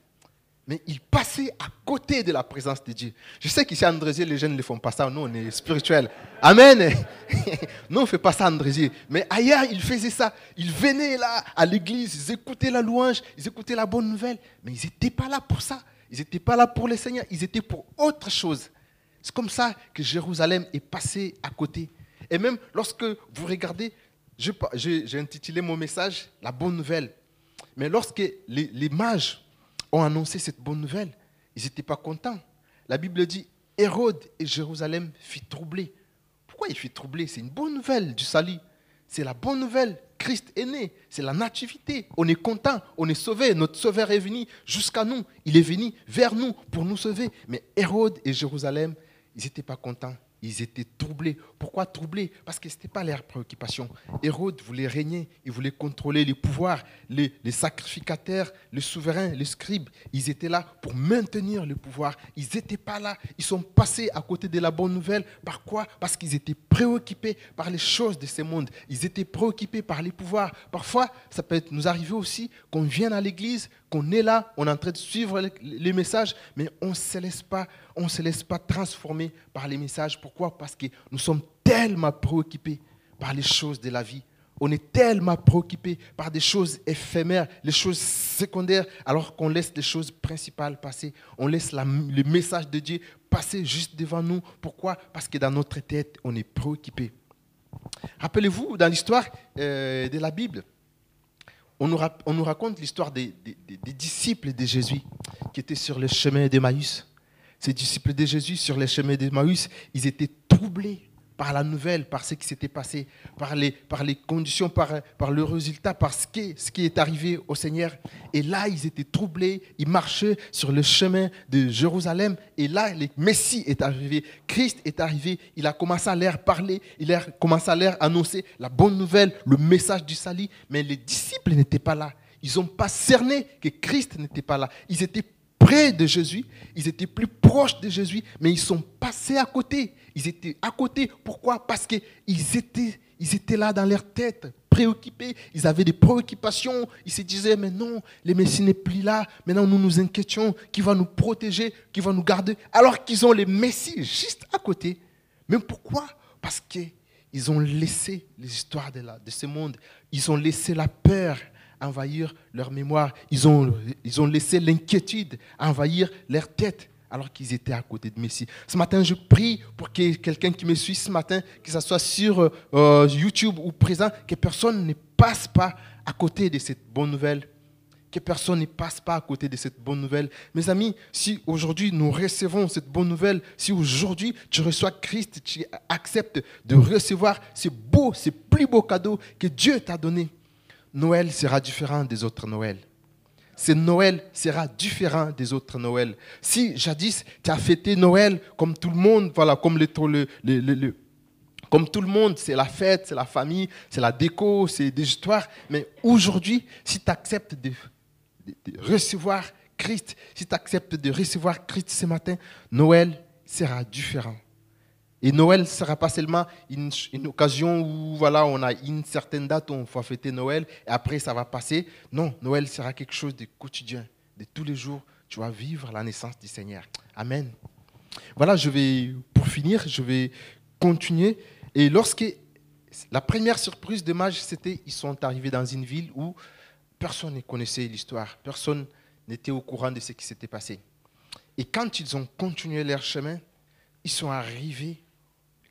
[0.67, 3.13] mais ils passaient à côté de la présence de Dieu.
[3.39, 5.09] Je sais qu'ici à Andrézier, les jeunes ne font pas ça.
[5.09, 6.11] Nous, on est spirituels.
[6.43, 6.93] Amen.
[7.89, 8.91] nous, on ne fait pas ça à Andrézier.
[9.09, 10.31] Mais ailleurs, ils faisaient ça.
[10.55, 14.37] Ils venaient là à l'église, ils écoutaient la louange, ils écoutaient la bonne nouvelle.
[14.63, 15.81] Mais ils n'étaient pas là pour ça.
[16.11, 17.25] Ils n'étaient pas là pour le Seigneur.
[17.31, 18.69] Ils étaient pour autre chose.
[19.23, 21.89] C'est comme ça que Jérusalem est passé à côté.
[22.31, 23.93] Et même lorsque vous regardez,
[24.37, 27.13] j'ai intitulé mon message La bonne nouvelle.
[27.75, 29.45] Mais lorsque les, mages
[29.91, 31.11] ont annoncé cette bonne nouvelle,
[31.55, 32.39] ils n'étaient pas contents.
[32.87, 33.45] La Bible dit
[33.77, 35.93] Hérode et Jérusalem fit troubler.
[36.47, 38.57] Pourquoi il fit troubler C'est une bonne nouvelle du salut.
[39.07, 39.99] C'est la bonne nouvelle.
[40.17, 40.93] Christ est né.
[41.09, 42.07] C'est la nativité.
[42.15, 42.81] On est content.
[42.97, 43.53] On est sauvé.
[43.53, 45.23] Notre sauveur est venu jusqu'à nous.
[45.43, 47.29] Il est venu vers nous pour nous sauver.
[47.47, 48.95] Mais Hérode et Jérusalem,
[49.35, 51.37] ils n'étaient pas contents ils étaient troublés.
[51.59, 52.31] Pourquoi troublés?
[52.45, 53.89] Parce que ce n'était pas leur préoccupation.
[54.23, 59.89] Hérode voulait régner, il voulait contrôler les pouvoirs, les, sacrificateurs, les souverains, les scribes.
[60.13, 62.17] Ils étaient là pour maintenir le pouvoir.
[62.35, 63.17] Ils n'étaient pas là.
[63.37, 65.25] Ils sont passés à côté de la bonne nouvelle.
[65.45, 65.87] Par quoi?
[65.99, 68.69] Parce qu'ils étaient préoccupés par les choses de ce monde.
[68.89, 70.51] Ils étaient préoccupés par les pouvoirs.
[70.71, 74.71] Parfois, ça peut nous arriver aussi qu'on vienne à l'église, qu'on est là, on est
[74.71, 77.67] en train de suivre les, messages, mais on ne se laisse pas,
[78.07, 80.19] se laisse pas transformer par les messages.
[80.19, 80.57] Pourquoi?
[80.57, 82.79] Parce que nous sommes tellement préoccupés
[83.19, 84.23] par les choses de la vie.
[84.61, 89.81] On est tellement préoccupés par des choses éphémères, les choses secondaires, alors qu'on laisse les
[89.81, 91.13] choses principales passer.
[91.37, 94.39] On laisse le message de Dieu passer juste devant nous.
[94.61, 94.95] Pourquoi?
[94.95, 97.11] Parce que dans notre tête, on est préoccupé.
[98.19, 99.25] Rappelez-vous, dans l'histoire
[99.57, 100.63] euh, de la Bible,
[101.81, 101.87] on
[102.33, 103.33] nous, raconte l'histoire des,
[103.95, 105.01] disciples de Jésus
[105.51, 107.07] qui étaient sur le chemin d'Emmaüs.
[107.59, 111.10] Ces disciples de Jésus sur le chemin d'Emmaüs, ils étaient troublés
[111.41, 113.73] par la nouvelle, par ce qui s'était passé, par les,
[114.27, 117.95] conditions, par, le résultat, par ce qui, ce qui est arrivé au Seigneur.
[118.31, 122.35] Et là, ils étaient troublés, ils marchaient sur le chemin de Jérusalem.
[122.59, 126.79] Et là, le Messie est arrivé, Christ est arrivé, il a commencé à leur parler,
[126.99, 130.47] il a commencé à leur annoncer la bonne nouvelle, le message du salut.
[130.69, 132.13] Mais les disciples n'étaient pas là.
[132.43, 134.69] Ils n'ont pas cerné que Christ n'était pas là.
[134.87, 135.25] Ils étaient
[135.57, 139.95] près de Jésus, ils étaient plus proches de Jésus, mais ils sont passés à côté.
[140.15, 141.09] Ils étaient à côté.
[141.23, 141.65] Pourquoi?
[141.65, 142.01] Parce qu'ils
[142.55, 145.35] étaient, ils étaient là dans leur tête, préoccupés.
[145.53, 146.87] Ils avaient des préoccupations.
[147.05, 149.25] Ils se disaient, mais non, le Messie n'est plus là.
[149.45, 150.55] Maintenant, nous nous inquiétions.
[150.71, 151.73] Qui va nous protéger?
[151.91, 152.57] Qui va nous garder?
[152.71, 154.97] Alors qu'ils ont le Messie juste à côté.
[155.47, 156.07] Mais pourquoi?
[156.41, 159.77] Parce qu'ils ont laissé les histoires de, de ce monde.
[160.11, 161.37] Ils ont laissé la peur
[161.81, 163.13] envahir leur mémoire.
[163.29, 166.89] Ils ont, ils ont laissé l'inquiétude envahir leur tête.
[167.11, 168.47] Alors qu'ils étaient à côté de Messie.
[168.67, 171.99] Ce matin, je prie pour que quelqu'un qui me suit ce matin, que ce soit
[171.99, 177.11] sur euh, YouTube ou présent, que personne ne passe pas à côté de cette bonne
[177.11, 177.47] nouvelle
[178.11, 180.29] que personne ne passe pas à côté de cette bonne nouvelle.
[180.53, 185.63] Mes amis, si aujourd'hui nous recevons cette bonne nouvelle, si aujourd'hui tu reçois Christ, tu
[185.87, 190.27] acceptes de recevoir ce beau, ce plus beau cadeau que Dieu t'a donné,
[190.93, 192.79] Noël sera différent des autres Noëls.
[193.55, 196.15] Ce Noël sera différent des autres Noëls.
[196.41, 199.77] Si jadis tu as fêté Noël comme tout le monde, voilà, comme
[201.71, 205.03] comme tout le monde, c'est la fête, c'est la famille, c'est la déco, c'est des
[205.03, 205.47] histoires.
[205.69, 207.71] Mais aujourd'hui, si tu acceptes de,
[208.81, 209.45] recevoir
[209.77, 212.35] Christ, si tu acceptes de recevoir Christ ce matin,
[212.69, 214.35] Noël sera différent.
[215.21, 216.91] Et Noël ne sera pas seulement une,
[217.27, 221.19] occasion où voilà, on a une certaine date où on va fêter Noël et après
[221.19, 221.87] ça va passer.
[222.11, 224.05] Non, Noël sera quelque chose de quotidien,
[224.37, 225.01] de tous les jours.
[225.29, 226.83] Tu vas vivre la naissance du Seigneur.
[227.15, 227.51] Amen.
[228.35, 230.31] Voilà, je vais, pour finir, je vais
[230.79, 231.37] continuer.
[231.75, 232.25] Et lorsque
[233.11, 236.35] la première surprise de mages, c'était ils sont arrivés dans une ville où
[237.01, 238.85] Personne ne connaissait l'histoire, personne
[239.27, 240.79] n'était au courant de ce qui s'était passé.
[241.57, 243.39] Et quand ils ont continué leur chemin,
[244.03, 245.01] ils sont arrivés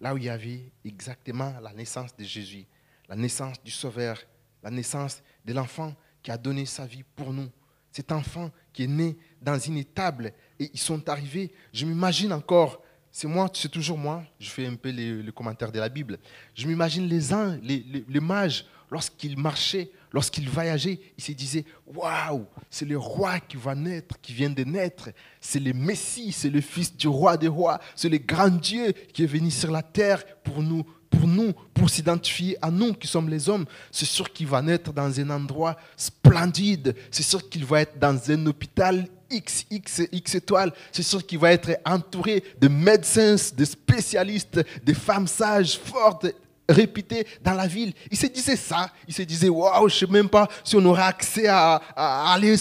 [0.00, 2.66] là où il y avait exactement la naissance de Jésus,
[3.08, 4.18] la naissance du Sauveur,
[4.62, 7.48] la naissance de l'enfant qui a donné sa vie pour nous.
[7.92, 12.82] Cet enfant qui est né dans une étable et ils sont arrivés, je m'imagine encore,
[13.10, 16.18] c'est moi, c'est toujours moi, je fais un peu le, commentaire de la Bible,
[16.54, 22.46] je m'imagine les uns, les, les mages, lorsqu'ils marchaient lorsqu'il voyageait, il se disait Waouh,
[22.70, 25.10] c'est le roi qui va naître, qui vient de naître.
[25.40, 27.80] C'est le Messie, c'est le fils du roi des rois.
[27.94, 31.90] C'est le grand Dieu qui est venu sur la terre pour nous, pour nous, pour
[31.90, 33.66] s'identifier à nous qui sommes les hommes.
[33.90, 36.94] C'est sûr qu'il va naître dans un endroit splendide.
[37.10, 40.72] C'est sûr qu'il va être dans un hôpital X, X, X étoiles.
[40.90, 46.26] C'est sûr qu'il va être entouré de médecins, de spécialistes, de femmes sages, fortes,
[46.72, 47.92] répété dans la ville.
[48.10, 48.90] Il se disait ça.
[49.06, 52.56] Il se disait, waouh, je ne sais même pas si on aura accès à, aller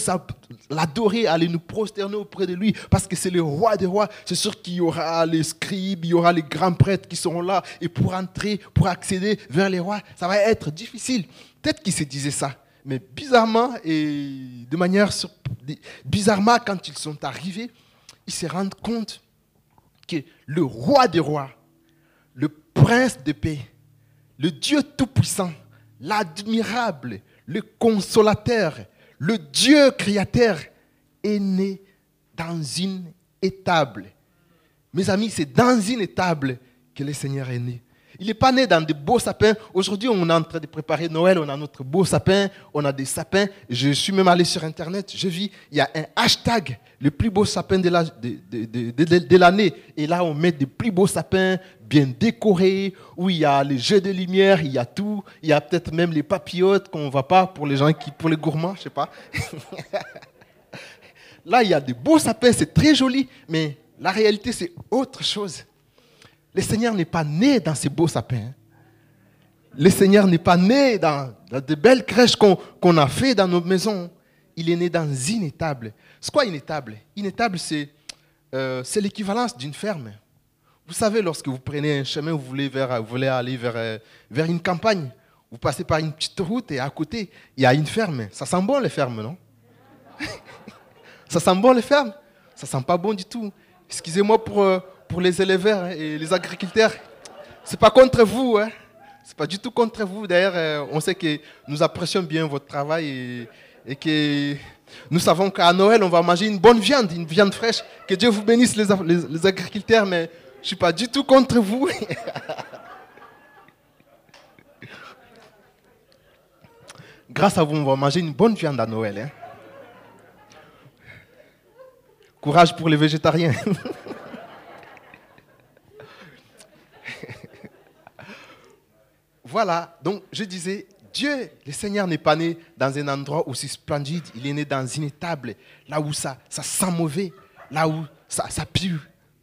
[0.68, 4.08] l'adorer, à aller nous prosterner auprès de lui, parce que c'est le roi des rois.
[4.24, 7.42] C'est sûr qu'il y aura les scribes, il y aura les grands prêtres qui seront
[7.42, 7.62] là.
[7.80, 11.24] Et pour entrer, pour accéder vers les rois, ça va être difficile.
[11.62, 12.56] Peut-être qu'il se disait ça.
[12.84, 15.10] Mais bizarrement, et de manière
[16.04, 17.70] bizarrement, quand ils sont arrivés,
[18.26, 19.20] ils se rendent compte
[20.08, 21.50] que le roi des rois,
[22.34, 23.58] le prince de paix,
[24.40, 25.52] le Dieu Tout-Puissant,
[26.00, 28.74] l'admirable, le consolateur,
[29.18, 30.58] le Dieu créateur
[31.22, 31.82] est né
[32.34, 33.12] dans une
[33.42, 34.06] étable.
[34.94, 36.58] Mes amis, c'est dans une étable
[36.94, 37.82] que le Seigneur est né.
[38.20, 39.54] Il n'est pas né dans de beaux sapins.
[39.72, 42.92] Aujourd'hui, on est en train de préparer Noël, on a notre beau sapin, on a
[42.92, 43.46] des sapins.
[43.70, 47.30] Je suis même allé sur Internet, je vis, il y a un hashtag, le plus
[47.30, 47.88] beau sapin de
[49.38, 49.74] l'année.
[49.96, 53.78] Et là, on met des plus beaux sapins bien décorés, où il y a les
[53.78, 55.24] jeux de lumière, il y a tout.
[55.42, 58.10] Il y a peut-être même les papillotes qu'on ne voit pas pour les gens qui,
[58.10, 59.08] pour les gourmands, je sais pas.
[61.46, 65.24] là, il y a des beaux sapins, c'est très joli, mais la réalité, c'est autre
[65.24, 65.64] chose.
[66.54, 68.52] Le Seigneur n'est pas né dans ces beaux sapins.
[69.76, 74.10] Le Seigneur n'est pas né dans, de belles crèches qu'on a fait dans nos maisons.
[74.56, 75.92] Il est né dans une étable.
[76.20, 77.88] C'est quoi une étable Une étable, c'est
[78.52, 80.12] euh, l'équivalence d'une ferme.
[80.86, 83.98] Vous savez, lorsque vous prenez un chemin, vous voulez, vous voulez aller vers, euh,
[84.28, 85.08] vers une campagne,
[85.50, 88.26] vous passez par une petite route et à côté, il y a une ferme.
[88.32, 89.36] Ça sent bon les fermes, non?
[91.28, 92.12] Ça sent bon les fermes?
[92.56, 93.52] Ça sent pas bon du tout.
[93.88, 94.80] Excusez-moi pour, euh,
[95.10, 96.92] pour les éleveurs et les agriculteurs,
[97.64, 98.70] c'est pas contre vous, hein.
[99.24, 100.26] C'est pas du tout contre vous.
[100.26, 101.38] D'ailleurs, euh, on sait que
[101.68, 103.46] nous apprécions bien votre travail
[103.86, 104.56] et, que
[105.10, 107.84] nous savons qu'à Noël, on va manger une bonne viande, une viande fraîche.
[108.08, 108.86] Que Dieu vous bénisse, les,
[109.28, 110.30] les, agriculteurs, mais
[110.62, 111.88] je suis pas du tout contre vous.
[117.30, 119.18] Grâce à vous, on va manger une bonne viande à Noël.
[119.18, 119.30] Hein.
[122.40, 123.52] Courage pour les végétariens.
[129.50, 134.22] Voilà, donc je disais, Dieu, le Seigneur n'est pas né dans un endroit aussi splendide,
[134.36, 135.54] il est né dans une étable,
[135.88, 137.32] là où ça, ça sent mauvais,
[137.68, 139.00] là où ça, ça pue.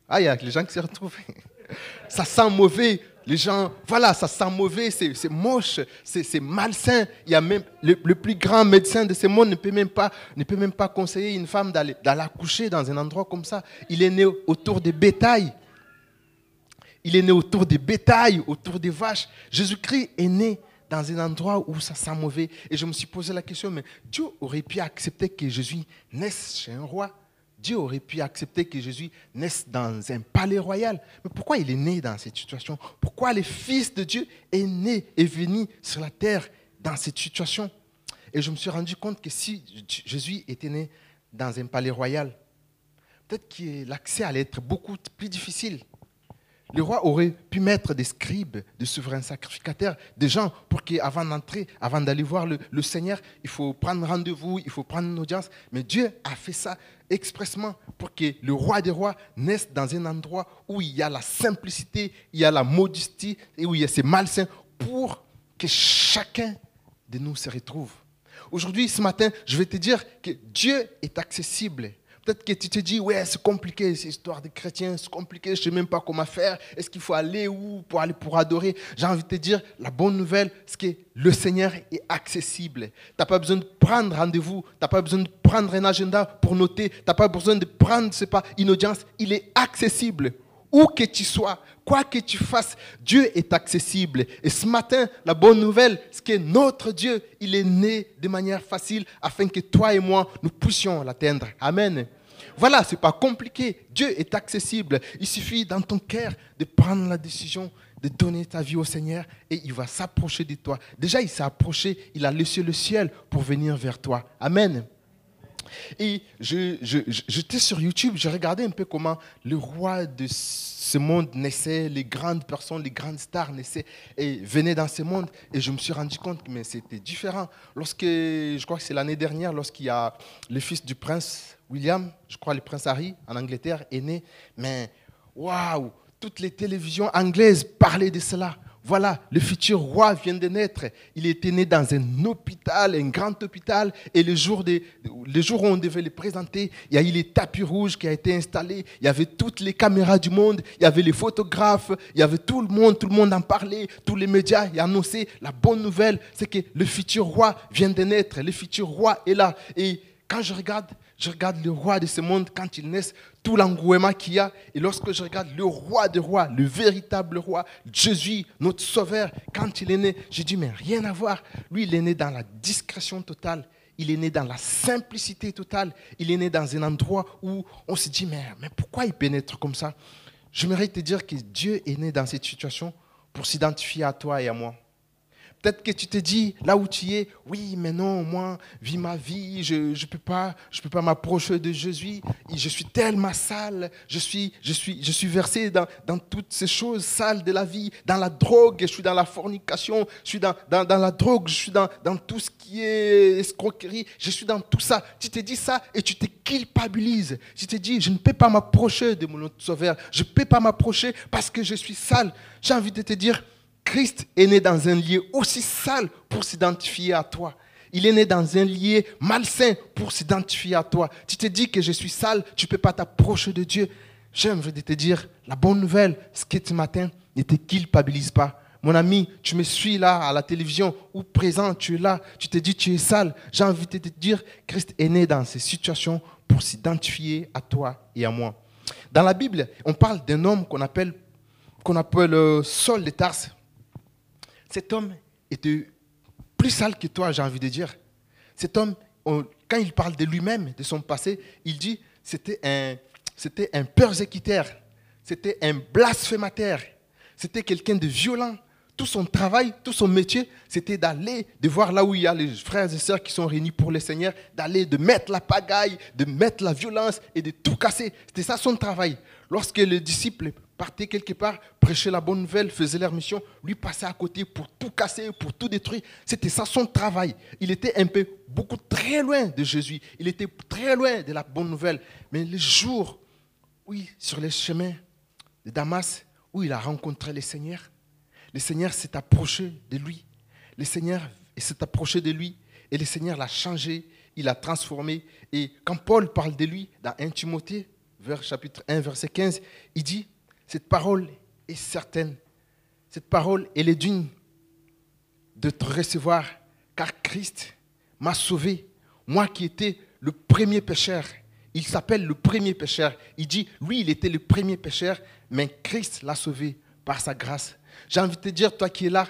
[0.07, 1.15] Ah, il y a les gens qui se retrouvent.
[2.07, 7.05] ça sent mauvais, les gens, voilà, ça sent mauvais, c'est moche, c'est malsain.
[7.25, 10.09] Il y a même le, plus grand médecin de ce monde ne peut même pas,
[10.37, 13.61] ne peut même pas conseiller une femme d'aller accoucher dans un endroit comme ça.
[13.89, 15.51] Il est né autour des bétails.
[17.07, 19.29] Il est né autour des bétails, autour des vaches.
[19.49, 22.49] Jésus-Christ est né dans un endroit où ça sent mauvais.
[22.69, 26.57] Et je me suis posé la question, mais Dieu aurait pu accepter que Jésus naisse
[26.57, 27.17] chez un roi?
[27.57, 31.01] Dieu aurait pu accepter que Jésus naisse dans un palais royal?
[31.23, 32.77] Mais pourquoi il est né dans cette situation?
[32.99, 36.45] Pourquoi le Fils de Dieu est né et venu sur la terre
[36.81, 37.71] dans cette situation?
[38.33, 39.63] Et je me suis rendu compte que si
[40.05, 40.89] Jésus était né
[41.31, 42.37] dans un palais royal,
[43.29, 45.79] peut-être que l'accès allait être beaucoup plus difficile.
[46.73, 51.65] Le roi aurait pu mettre des scribes, des souverains sacrificateurs, des gens pour qu'avant d'entrer,
[51.79, 55.49] avant d'aller voir le, Seigneur, il faut prendre rendez-vous, il faut prendre une audience.
[55.71, 56.77] Mais Dieu a fait ça
[57.09, 61.09] expressement pour que le roi des rois naisse dans un endroit où il y a
[61.09, 64.47] la simplicité, il y a la modestie et où il y a ces malsains
[64.77, 65.23] pour
[65.57, 66.55] que chacun
[67.07, 67.91] de nous se retrouve.
[68.51, 71.93] Aujourd'hui, ce matin, je vais te dire que Dieu est accessible
[72.27, 75.61] Peut-être que tu te dis, ouais, c'est compliqué, cette histoire de chrétiens, c'est compliqué, je
[75.61, 76.57] ne sais même pas comment faire.
[76.75, 78.75] Est-ce qu'il faut aller où pour aller pour adorer?
[78.97, 82.89] J'ai envie de te dire, la bonne nouvelle, c'est que le Seigneur est accessible.
[82.91, 86.25] Tu n'as pas besoin de prendre rendez-vous, tu n'as pas besoin de prendre un agenda
[86.25, 89.05] pour noter, tu n'as pas besoin de prendre, pas, une audience.
[89.17, 90.33] Il est accessible.
[90.69, 94.25] Où que tu sois, quoi que tu fasses, Dieu est accessible.
[94.43, 98.61] Et ce matin, la bonne nouvelle, c'est que notre Dieu, il est né de manière
[98.61, 101.47] facile afin que toi et moi, nous puissions l'atteindre.
[101.61, 102.05] Amen.
[102.57, 103.87] Voilà, ce n'est pas compliqué.
[103.91, 104.99] Dieu est accessible.
[105.19, 109.25] Il suffit dans ton cœur de prendre la décision de donner ta vie au Seigneur
[109.49, 110.77] et il va s'approcher de toi.
[110.97, 114.27] Déjà, il s'est approché, il a laissé le ciel pour venir vers toi.
[114.39, 114.85] Amen.
[115.99, 121.89] Et j'étais sur YouTube, je regardais un peu comment le roi de ce monde naissait,
[121.89, 123.85] les grandes personnes, les grandes stars naissaient
[124.15, 125.29] et venaient dans ce monde.
[125.53, 127.49] Et je me suis rendu compte que c'était différent.
[127.75, 130.13] Lorsque, je crois que c'est l'année dernière, lorsqu'il y a
[130.49, 134.23] le fils du prince William, je crois le prince Harry en Angleterre, est né.
[134.55, 134.89] Mais
[135.35, 138.57] waouh, toutes les télévisions anglaises parlaient de cela.
[138.87, 140.85] Voilà, le futur roi vient de naître.
[141.13, 143.91] Il était né dans un hôpital, un grand hôpital.
[144.13, 147.97] Et le jour, où on devait le présenter, il y a eu les tapis rouges
[147.97, 148.85] qui a été installé.
[149.01, 150.61] Il y avait toutes les caméras du monde.
[150.79, 151.91] Il y avait les photographes.
[152.15, 152.97] Il y avait tout le monde.
[152.97, 153.87] Tout le monde en parlait.
[154.05, 155.27] Tous les médias y annonçaient.
[155.41, 158.39] La bonne nouvelle, c'est que le futur roi vient de naître.
[158.39, 159.53] Le futur roi est là.
[159.75, 160.87] Et quand je regarde,
[161.17, 163.01] je regarde le roi de ce monde quand il naît,
[163.41, 164.51] tout l'engouement qu'il y a.
[164.75, 169.81] Et lorsque je regarde le roi des rois, le véritable roi, Jésus, notre sauveur, quand
[169.81, 171.41] il est né, j'ai dit, mais rien à voir.
[171.71, 173.67] Lui, il est né dans la discrétion totale.
[173.97, 175.91] Il est né dans la simplicité totale.
[176.19, 179.57] Il est né dans un endroit où on se dit, mais, mais pourquoi il pénètre
[179.57, 179.95] comme ça?
[180.51, 182.93] J'aimerais te dire que Dieu est né dans cette situation
[183.33, 184.75] pour s'identifier à toi et à moi.
[185.61, 189.15] Peut-être que tu te dis, là où tu es, oui, mais non, moi, vis ma
[189.15, 192.21] vie, je ne peux pas, je peux pas m'approcher de Jésus,
[192.53, 196.67] je suis tellement sale, je suis, je suis, je suis versé dans, dans, toutes ces
[196.67, 200.39] choses sales de la vie, dans la drogue, je suis dans la fornication, je suis
[200.39, 204.29] dans, dans, dans la drogue, je suis dans, dans tout ce qui est escroquerie, je
[204.29, 205.03] suis dans tout ça.
[205.19, 207.39] Tu te dis ça et tu te culpabilises.
[207.55, 210.59] Tu te dis, je ne peux pas m'approcher de mon sauveur, je ne peux pas
[210.59, 212.31] m'approcher parce que je suis sale.
[212.61, 213.43] J'ai envie de te dire,
[213.87, 217.55] Christ est né dans un lieu aussi sale pour s'identifier à toi.
[217.93, 221.09] Il est né dans un lieu malsain pour s'identifier à toi.
[221.25, 223.87] Tu te dis que je suis sale, tu ne peux pas t'approcher de Dieu.
[224.33, 228.61] J'aimerais te dire, la bonne nouvelle, ce que ce matin, ne te culpabilise pas.
[228.83, 232.49] Mon ami, tu me suis là à la télévision ou présent, tu es là, tu
[232.49, 233.33] te dis tu es sale.
[233.53, 238.09] J'ai envie de te dire, Christ est né dans ces situations pour s'identifier à toi
[238.13, 238.53] et à moi.
[239.13, 241.13] Dans la Bible, on parle d'un homme qu'on appelle,
[241.85, 243.51] qu'on appelle euh, Saul de Tarse
[244.69, 245.15] cet homme
[245.49, 245.87] était
[246.57, 247.95] plus sale que toi, j'ai envie de dire.
[248.55, 248.95] Cet homme,
[249.25, 252.95] quand il parle de lui-même, de son passé, il dit c'était un,
[253.35, 254.65] c'était un persécuteur,
[255.23, 256.79] c'était un blasphémateur,
[257.35, 258.57] c'était quelqu'un de violent.
[258.95, 262.33] Tout son travail, tout son métier, c'était d'aller, de voir là où il y a
[262.33, 265.99] les frères et sœurs qui sont réunis pour le Seigneur, d'aller, de mettre la pagaille,
[266.15, 268.11] de mettre la violence et de tout casser.
[268.25, 269.15] C'était ça son travail.
[269.49, 274.05] Lorsque les disciples partaient quelque part, prêchaient la bonne nouvelle, faisaient leur mission, lui passait
[274.05, 276.01] à côté pour tout casser, pour tout détruire.
[276.25, 277.35] C'était ça son travail.
[277.59, 279.99] Il était un peu, beaucoup très loin de Jésus.
[280.19, 282.01] Il était très loin de la bonne nouvelle.
[282.31, 283.19] Mais le jour,
[283.85, 284.93] oui, sur les chemins
[285.65, 287.89] de Damas, où il a rencontré le Seigneur,
[288.53, 290.25] le Seigneur s'est approché de lui.
[290.77, 291.21] Le Seigneur
[291.57, 292.57] s'est approché de lui
[292.91, 295.25] et le Seigneur l'a changé, il l'a transformé.
[295.51, 297.87] Et quand Paul parle de lui dans 1 Timothée,
[298.19, 299.61] vers chapitre 1, verset 15,
[299.95, 300.27] il dit,
[300.65, 301.29] cette parole
[301.67, 302.35] est certaine.
[303.09, 304.27] Cette parole, elle est digne
[305.55, 306.45] de te recevoir,
[306.95, 307.73] car Christ
[308.19, 308.87] m'a sauvé.
[309.25, 311.25] Moi qui étais le premier pécheur,
[311.73, 313.15] il s'appelle le premier pécheur.
[313.37, 317.77] Il dit, lui, il était le premier pécheur, mais Christ l'a sauvé par sa grâce.
[318.09, 319.27] J'ai envie de te dire, toi qui es là,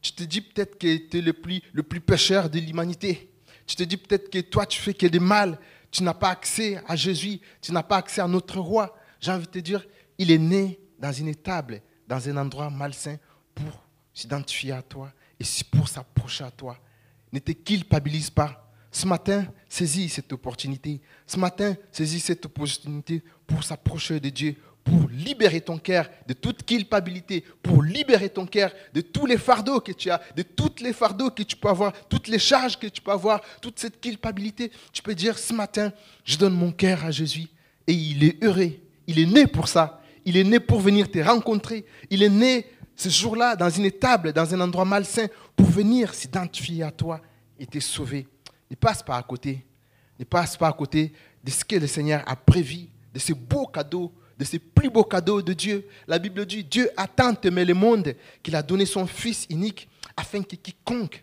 [0.00, 3.30] tu te dis peut-être que tu es le plus, le pécheur de l'humanité.
[3.66, 5.58] Tu te dis peut-être que toi, tu fais que mal
[5.90, 8.96] tu n'as pas accès à Jésus, tu n'as pas accès à notre roi.
[9.20, 9.84] J'ai envie de te dire,
[10.18, 13.16] il est né dans une étable, dans un endroit malsain
[13.54, 16.78] pour s'identifier à toi et pour s'approcher à toi.
[17.32, 18.66] Ne te culpabilise pas.
[18.92, 21.00] Ce matin, saisis cette opportunité.
[21.26, 26.64] Ce matin, saisis cette opportunité pour s'approcher de Dieu, pour libérer ton cœur de toute
[26.64, 30.92] culpabilité, pour libérer ton cœur de tous les fardeaux que tu as, de toutes les
[30.92, 34.70] fardeaux que tu peux avoir, toutes les charges que tu peux avoir, toute cette culpabilité.
[34.92, 35.92] Tu peux dire ce matin,
[36.24, 37.46] je donne mon cœur à Jésus
[37.86, 38.72] et il est heureux.
[39.06, 40.00] Il est né pour ça.
[40.24, 41.84] Il est né pour venir te rencontrer.
[42.10, 42.66] Il est né
[42.96, 45.26] ce jour-là dans une étable, dans un endroit malsain,
[45.56, 47.20] pour venir s'identifier à toi
[47.58, 48.26] et te sauver.
[48.70, 49.64] Ne passe pas à côté.
[50.18, 51.12] Ne passe pas à côté
[51.42, 55.04] de ce que le Seigneur a prévu, de ce beau cadeau de ses plus beaux
[55.04, 55.86] cadeaux de Dieu.
[56.08, 59.86] La Bible dit, Dieu a tant aimé le monde qu'il a donné son Fils unique
[60.16, 61.22] afin que quiconque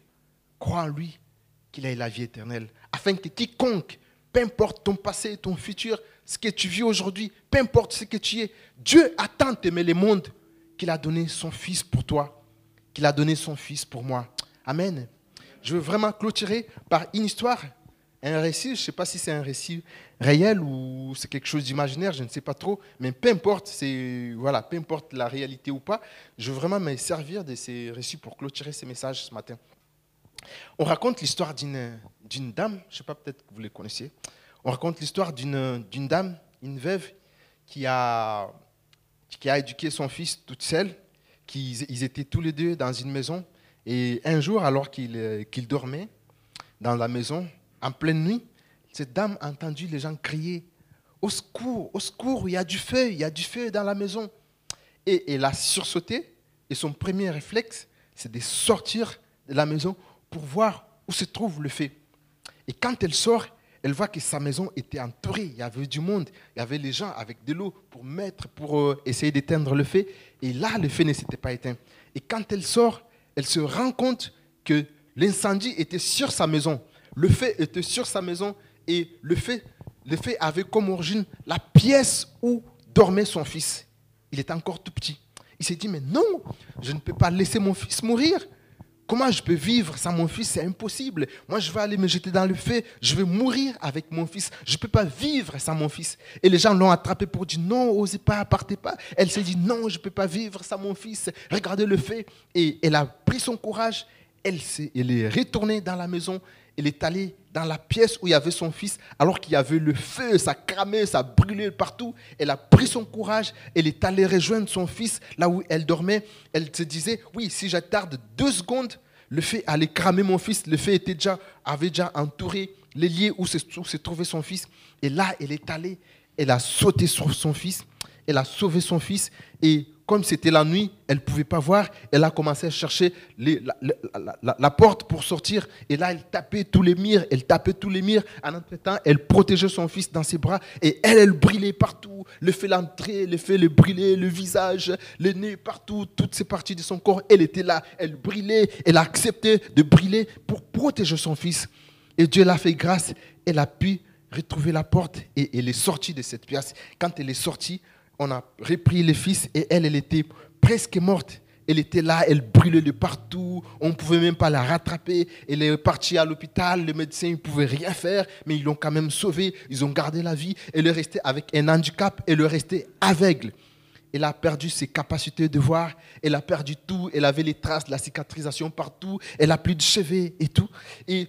[0.59, 1.17] croit en lui,
[1.71, 2.69] qu'il ait la vie éternelle.
[2.91, 3.97] Afin que quiconque,
[4.31, 8.17] peu importe ton passé, ton futur, ce que tu vis aujourd'hui, peu importe ce que
[8.17, 10.27] tu es, Dieu a tant aimé le monde
[10.77, 12.43] qu'il a donné son Fils pour toi,
[12.93, 14.31] qu'il a donné son Fils pour moi.
[14.63, 15.07] Amen.
[15.63, 17.63] Je veux vraiment clôturer par une histoire
[18.23, 19.83] un récit, je ne sais pas si c'est un récit
[20.19, 23.71] réel ou c'est quelque chose d'imaginaire, je ne sais pas trop, mais peu importe,
[24.37, 26.01] voilà, peu importe la réalité ou pas,
[26.37, 29.57] je veux vraiment me servir de ces récits pour clôturer ces messages ce matin.
[30.79, 31.99] On raconte l'histoire d'une,
[32.53, 34.11] dame, je ne sais pas, peut-être que vous les connaissez.
[34.63, 37.11] On raconte l'histoire d'une, dame, une veuve,
[37.65, 38.49] qui a,
[39.29, 40.95] qui a éduqué son fils toute seule,
[41.45, 43.45] qui, ils étaient tous les deux dans une maison,
[43.85, 46.07] et un jour, alors qu'il, qu'il dormait
[46.81, 47.47] dans la maison,
[47.81, 48.43] en pleine nuit,
[48.91, 50.65] cette dame a entendu les gens crier
[51.21, 53.83] Au secours, au secours, il y a du feu, il y a du feu dans
[53.83, 54.29] la maison.
[55.05, 56.33] Et elle a sursauté,
[56.69, 59.95] et son premier réflexe, c'est de sortir de la maison
[60.29, 61.89] pour voir où se trouve le feu.
[62.67, 63.47] Et quand elle sort,
[63.83, 66.77] elle voit que sa maison était entourée, il y avait du monde, il y avait
[66.77, 70.05] les gens avec de l'eau pour mettre, pour euh, essayer d'éteindre le feu.
[70.41, 71.77] Et là, le feu ne s'était pas éteint.
[72.13, 73.01] Et quand elle sort,
[73.35, 74.33] elle se rend compte
[74.65, 76.81] que l'incendie était sur sa maison.
[77.17, 78.55] Le fait était sur sa maison
[78.87, 79.65] et le fait,
[80.05, 82.61] le fait avait comme origine la pièce où
[82.93, 83.87] dormait son fils.
[84.31, 85.19] Il était encore tout petit.
[85.59, 86.43] Il s'est dit, mais non,
[86.79, 88.45] je ne peux pas laisser mon fils mourir.
[89.07, 90.49] Comment je peux vivre sans mon fils?
[90.49, 91.25] C'est impossible.
[91.47, 92.83] Moi, je vais aller me jeter dans le feu.
[93.01, 94.51] Je vais mourir avec mon fils.
[94.63, 96.19] Je ne peux pas vivre sans mon fils.
[96.43, 98.95] Et les gens l'ont attrapé pour dire non, osez pas, partez pas.
[99.15, 101.31] Elle s'est dit non, je ne peux pas vivre sans mon fils.
[101.49, 102.23] Regardez le feu.
[102.53, 104.05] Et elle a pris son courage.
[104.43, 104.59] Elle,
[104.95, 106.39] elle est retournée dans la maison
[106.77, 109.55] elle est allée dans la pièce où il y avait son fils, alors qu'il y
[109.55, 112.13] avait le feu, ça cramait, ça brûlait partout.
[112.37, 116.23] Elle a pris son courage, elle est allée rejoindre son fils là où elle dormait.
[116.53, 118.93] Elle se disait, oui, si j'attarde deux secondes,
[119.29, 120.67] le feu allait cramer mon fils.
[120.67, 124.43] Le feu était déjà, avait déjà entouré les lieux où se, où se trouvait son
[124.43, 124.67] fils.
[125.01, 125.97] Et là, elle est allée,
[126.37, 127.83] elle a sauté sur son fils,
[128.27, 131.89] elle a sauvé son fils et comme c'était la nuit, elle ne pouvait pas voir.
[132.13, 135.67] Elle a commencé à chercher la, porte pour sortir.
[135.89, 137.25] Et là, elle tapait tous les murs.
[137.29, 138.23] Elle tapait tous les murs.
[138.41, 140.61] En entre-temps, elle protégeait son fils dans ses bras.
[140.81, 142.23] Et elle, elle brûlait partout.
[142.39, 146.05] Le fait l'entrée, le fait le brûler, le visage, le nez, partout.
[146.15, 147.83] Toutes ces parties de son corps, elle était là.
[147.97, 148.69] Elle brûlait.
[148.85, 151.67] Elle a accepté de brûler pour protéger son fils.
[152.17, 153.13] Et Dieu l'a fait grâce.
[153.45, 153.99] Elle a pu
[154.31, 156.73] retrouver la porte et elle est sortie de cette pièce.
[156.97, 157.81] Quand elle est sortie,
[158.19, 160.25] on a repris le fils et elle, elle était
[160.61, 161.41] presque morte.
[161.67, 165.27] Elle était là, elle brûlait de partout, on ne pouvait même pas la rattraper.
[165.49, 168.91] Elle est partie à l'hôpital, les médecins ne pouvaient rien faire, mais ils l'ont quand
[168.91, 170.55] même sauvée, ils ont gardé la vie.
[170.73, 173.51] Elle est restée avec un handicap, elle est restée aveugle.
[174.13, 175.91] Elle a perdu ses capacités de voir,
[176.23, 179.75] elle a perdu tout, elle avait les traces de la cicatrisation partout, elle a plus
[179.75, 180.69] de cheveux et tout.
[181.05, 181.27] Et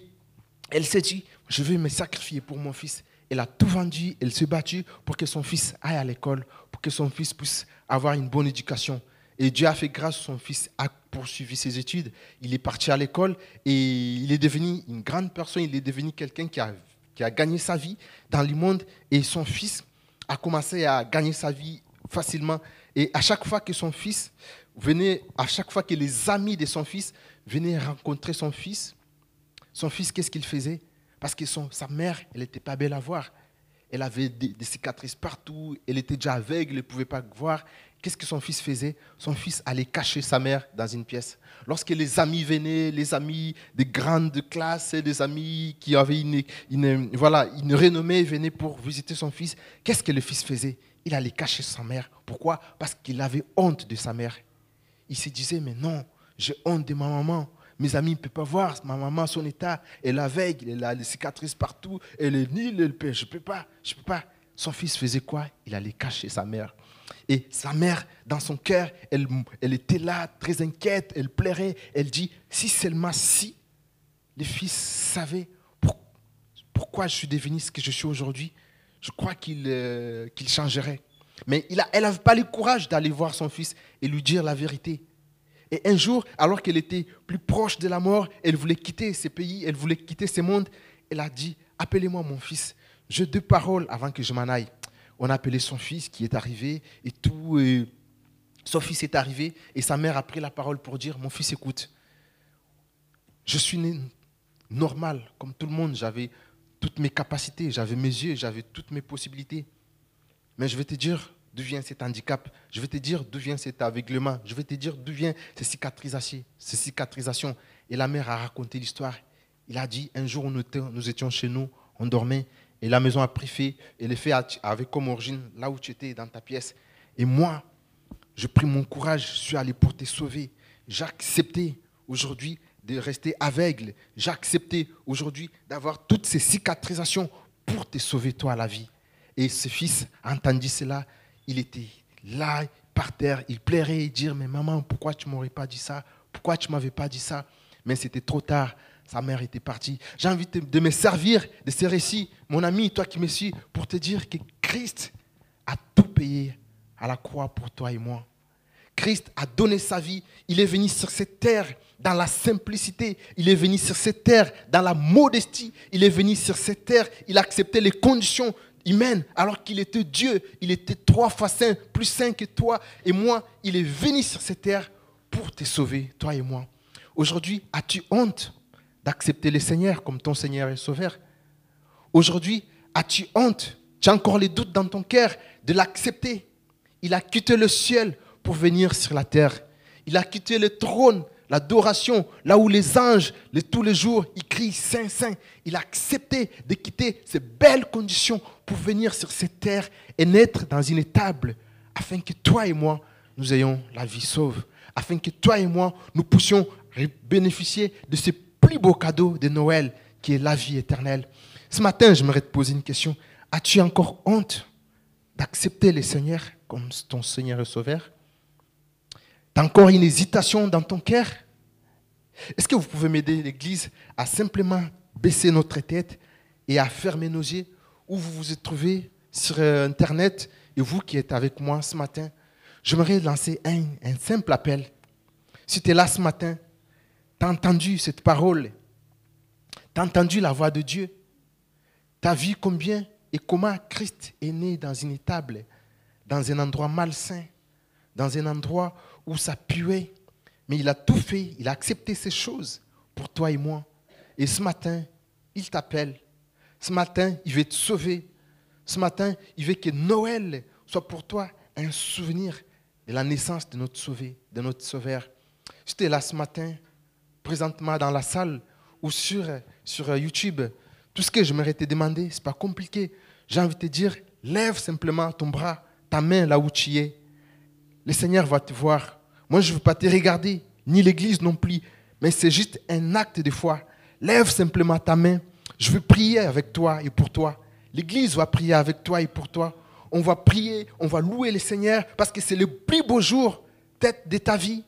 [0.71, 3.03] elle s'est dit, je vais me sacrifier pour mon fils.
[3.29, 6.45] Elle a tout vendu, elle s'est battue pour que son fils aille à l'école,
[6.81, 9.01] que son fils puisse avoir une bonne éducation.
[9.37, 12.11] Et Dieu a fait grâce, son fils a poursuivi ses études.
[12.41, 15.63] Il est parti à l'école et il est devenu une grande personne.
[15.63, 16.73] Il est devenu quelqu'un qui a,
[17.15, 17.97] qui a gagné sa vie
[18.29, 18.83] dans le monde.
[19.09, 19.83] Et son fils
[20.27, 22.59] a commencé à gagner sa vie facilement.
[22.95, 24.31] Et à chaque fois que son fils
[24.75, 27.13] venait, à chaque fois que les amis de son fils
[27.47, 28.93] venaient rencontrer son fils,
[29.71, 30.81] son fils, qu'est-ce qu'il faisait?
[31.19, 33.31] Parce que son, sa mère, elle n'était pas belle à voir.
[33.91, 37.65] Elle avait des, cicatrices partout, elle était déjà aveugle, elle ne pouvait pas voir.
[38.01, 38.95] Qu'est-ce que son fils faisait?
[39.17, 41.37] Son fils allait cacher sa mère dans une pièce.
[41.67, 47.49] Lorsque les amis venaient, les amis de grandes classes, des amis qui avaient une, voilà,
[47.61, 50.77] une renommée venaient pour visiter son fils, qu'est-ce que le fils faisait?
[51.03, 52.09] Il allait cacher sa mère.
[52.25, 52.61] Pourquoi?
[52.77, 54.37] Parce qu'il avait honte de sa mère.
[55.09, 56.05] Il se disait, mais non,
[56.37, 59.81] j'ai honte de ma maman mes amis ne peuvent pas voir ma maman, son état.
[60.03, 61.99] Elle aveugle, elle a des cicatrices partout.
[62.19, 64.25] Elle est nulle, elle peut, je ne peux pas, je peux pas.
[64.55, 65.47] Son fils faisait quoi?
[65.65, 66.75] Il allait cacher sa mère.
[67.29, 69.27] Et sa mère, dans son cœur, elle,
[69.73, 71.75] était là, très inquiète, elle plairait.
[71.93, 73.55] Elle dit, si seulement si
[74.35, 75.47] les fils savaient
[76.73, 78.53] pourquoi je suis devenu ce que je suis aujourd'hui,
[79.01, 81.01] je crois qu'il euh, changerait.
[81.45, 85.01] Mais elle n'avait pas le courage d'aller voir son fils et lui dire la vérité.
[85.71, 89.27] Et un jour, alors qu'elle était plus proche de la mort, elle voulait quitter ce
[89.27, 90.67] pays, elle voulait quitter ce monde,
[91.09, 92.75] elle a dit, appelez-moi mon fils.
[93.07, 94.67] J'ai deux paroles avant que je m'en aille.
[95.19, 97.59] On a appelé son fils qui est arrivé et tout.
[98.63, 101.53] son fils est arrivé et sa mère a pris la parole pour dire, mon fils,
[101.53, 101.91] écoute,
[103.45, 103.99] je suis né
[104.69, 105.95] normal, comme tout le monde.
[105.95, 106.29] J'avais
[106.79, 109.65] toutes mes capacités, j'avais mes yeux, j'avais toutes mes possibilités.
[110.57, 113.57] Mais je vais te dire d'où vient cet handicap, je vais te dire d'où vient
[113.57, 117.53] cet aveuglement, je vais te dire d'où vient ces cicatrisations, ces cicatrisations.
[117.89, 119.17] Et la mère a raconté l'histoire.
[119.67, 122.47] Il a dit, un jour, nous étions chez nous, on dormait,
[122.81, 124.31] et la maison a pris feu, et le feu
[124.63, 126.73] avait comme origine là où tu étais, dans ta pièce.
[127.17, 127.61] Et moi,
[128.37, 130.51] je pris mon courage, je suis allé pour te sauver.
[130.87, 133.93] J'ai accepté aujourd'hui de rester aveugle.
[134.15, 137.29] J'ai accepté aujourd'hui d'avoir toutes ces cicatrisations
[137.65, 138.89] pour te sauver toi la vie.
[139.35, 141.05] Et ce fils a entendu cela.
[141.49, 141.87] Il était
[142.25, 143.43] là, par terre.
[143.47, 146.05] Il plairait et dire, mais maman, pourquoi tu m'aurais pas dit ça?
[146.31, 147.43] Pourquoi tu m'avais pas dit ça?
[147.83, 148.75] Mais c'était trop tard.
[149.07, 149.97] Sa mère était partie.
[150.15, 153.87] J'ai envie de me servir de ces récits, mon ami, toi qui me suis, pour
[153.87, 155.11] te dire que Christ
[155.65, 156.55] a tout payé
[156.99, 158.23] à la croix pour toi et moi.
[158.95, 160.21] Christ a donné sa vie.
[160.47, 163.17] Il est venu sur cette terre dans la simplicité.
[163.37, 165.73] Il est venu sur cette terre dans la modestie.
[165.91, 167.07] Il est venu sur cette terre.
[167.27, 168.53] Il a accepté les conditions
[168.85, 170.41] humaines alors qu'il était Dieu.
[170.61, 173.47] Il était trois fois saint, plus saint que toi et moi.
[173.63, 174.91] Il est venu sur cette terre
[175.29, 176.65] pour te sauver, toi et moi.
[177.15, 178.53] Aujourd'hui, as-tu honte
[179.03, 181.19] d'accepter le Seigneur comme ton Seigneur et Sauveur?
[182.13, 186.47] Aujourd'hui, as-tu honte Tu as encore les doutes dans ton cœur de l'accepter?
[187.01, 189.61] Il a quitté le ciel pour venir sur la terre.
[190.05, 193.33] Il a quitté le trône, l'adoration, là où les anges,
[193.71, 195.33] tous les jours, ils crient Saint, Saint.
[195.65, 200.65] Il a accepté de quitter ces belles conditions pour venir sur cette terre et naître
[200.67, 201.55] dans une étable
[201.95, 203.01] afin que toi et moi,
[203.37, 204.63] nous ayons la vie sauve,
[204.95, 206.67] afin que toi et moi, nous puissions
[207.23, 211.27] bénéficier de ce plus beau cadeau de Noël qui est la vie éternelle.
[211.69, 213.15] Ce matin, j'aimerais te poser une question.
[213.51, 214.67] As-tu encore honte
[215.35, 218.11] d'accepter le Seigneur comme ton Seigneur et Sauveur?
[219.59, 221.27] Encore une hésitation dans ton cœur?
[222.57, 224.83] Est-ce que vous pouvez m'aider, l'Église, à simplement
[225.19, 226.19] baisser notre tête
[226.67, 227.65] et à fermer nos yeux
[228.07, 231.95] où vous vous êtes trouvé sur euh, Internet et vous qui êtes avec moi ce
[231.95, 232.29] matin?
[232.83, 233.83] J'aimerais lancer un,
[234.19, 234.85] simple appel.
[235.67, 236.57] Si tu es là ce matin,
[237.39, 238.71] tu as entendu cette parole,
[239.93, 241.09] tu as entendu la voix de Dieu,
[242.21, 245.65] tu as vu combien et comment Christ est né dans une étable,
[246.25, 247.43] dans un endroit malsain,
[248.15, 248.95] dans un endroit
[249.25, 250.13] où ça puait.
[250.67, 252.81] Mais il a tout fait, il a accepté ces choses
[253.15, 253.85] pour toi et moi.
[254.37, 255.03] Et ce matin,
[255.55, 256.19] il t'appelle.
[256.79, 258.27] Ce matin, il veut te sauver.
[258.85, 262.59] Ce matin, il veut que Noël soit pour toi un souvenir
[263.07, 265.27] de la naissance de notre sauvé, de notre sauveur.
[265.99, 266.75] Es là ce matin,
[267.43, 268.61] présentement dans la salle
[269.01, 269.61] ou sur,
[270.15, 270.61] YouTube,
[271.13, 273.11] tout ce que j'aimerais te demander, ce n'est pas compliqué.
[273.47, 277.18] J'ai envie de te dire, lève simplement ton bras, ta main là où tu es.
[278.05, 279.19] Le Seigneur va te voir.
[279.49, 281.81] Moi, je ne veux pas te regarder, ni l'Église non plus,
[282.21, 283.81] mais c'est juste un acte de foi.
[284.21, 285.39] Lève simplement ta main.
[285.77, 287.57] Je veux prier avec toi et pour toi.
[287.93, 289.75] L'Église va prier avec toi et pour toi.
[290.11, 293.63] On va prier, on va louer le Seigneur parce que c'est le plus beau jour
[294.01, 294.83] de ta vie.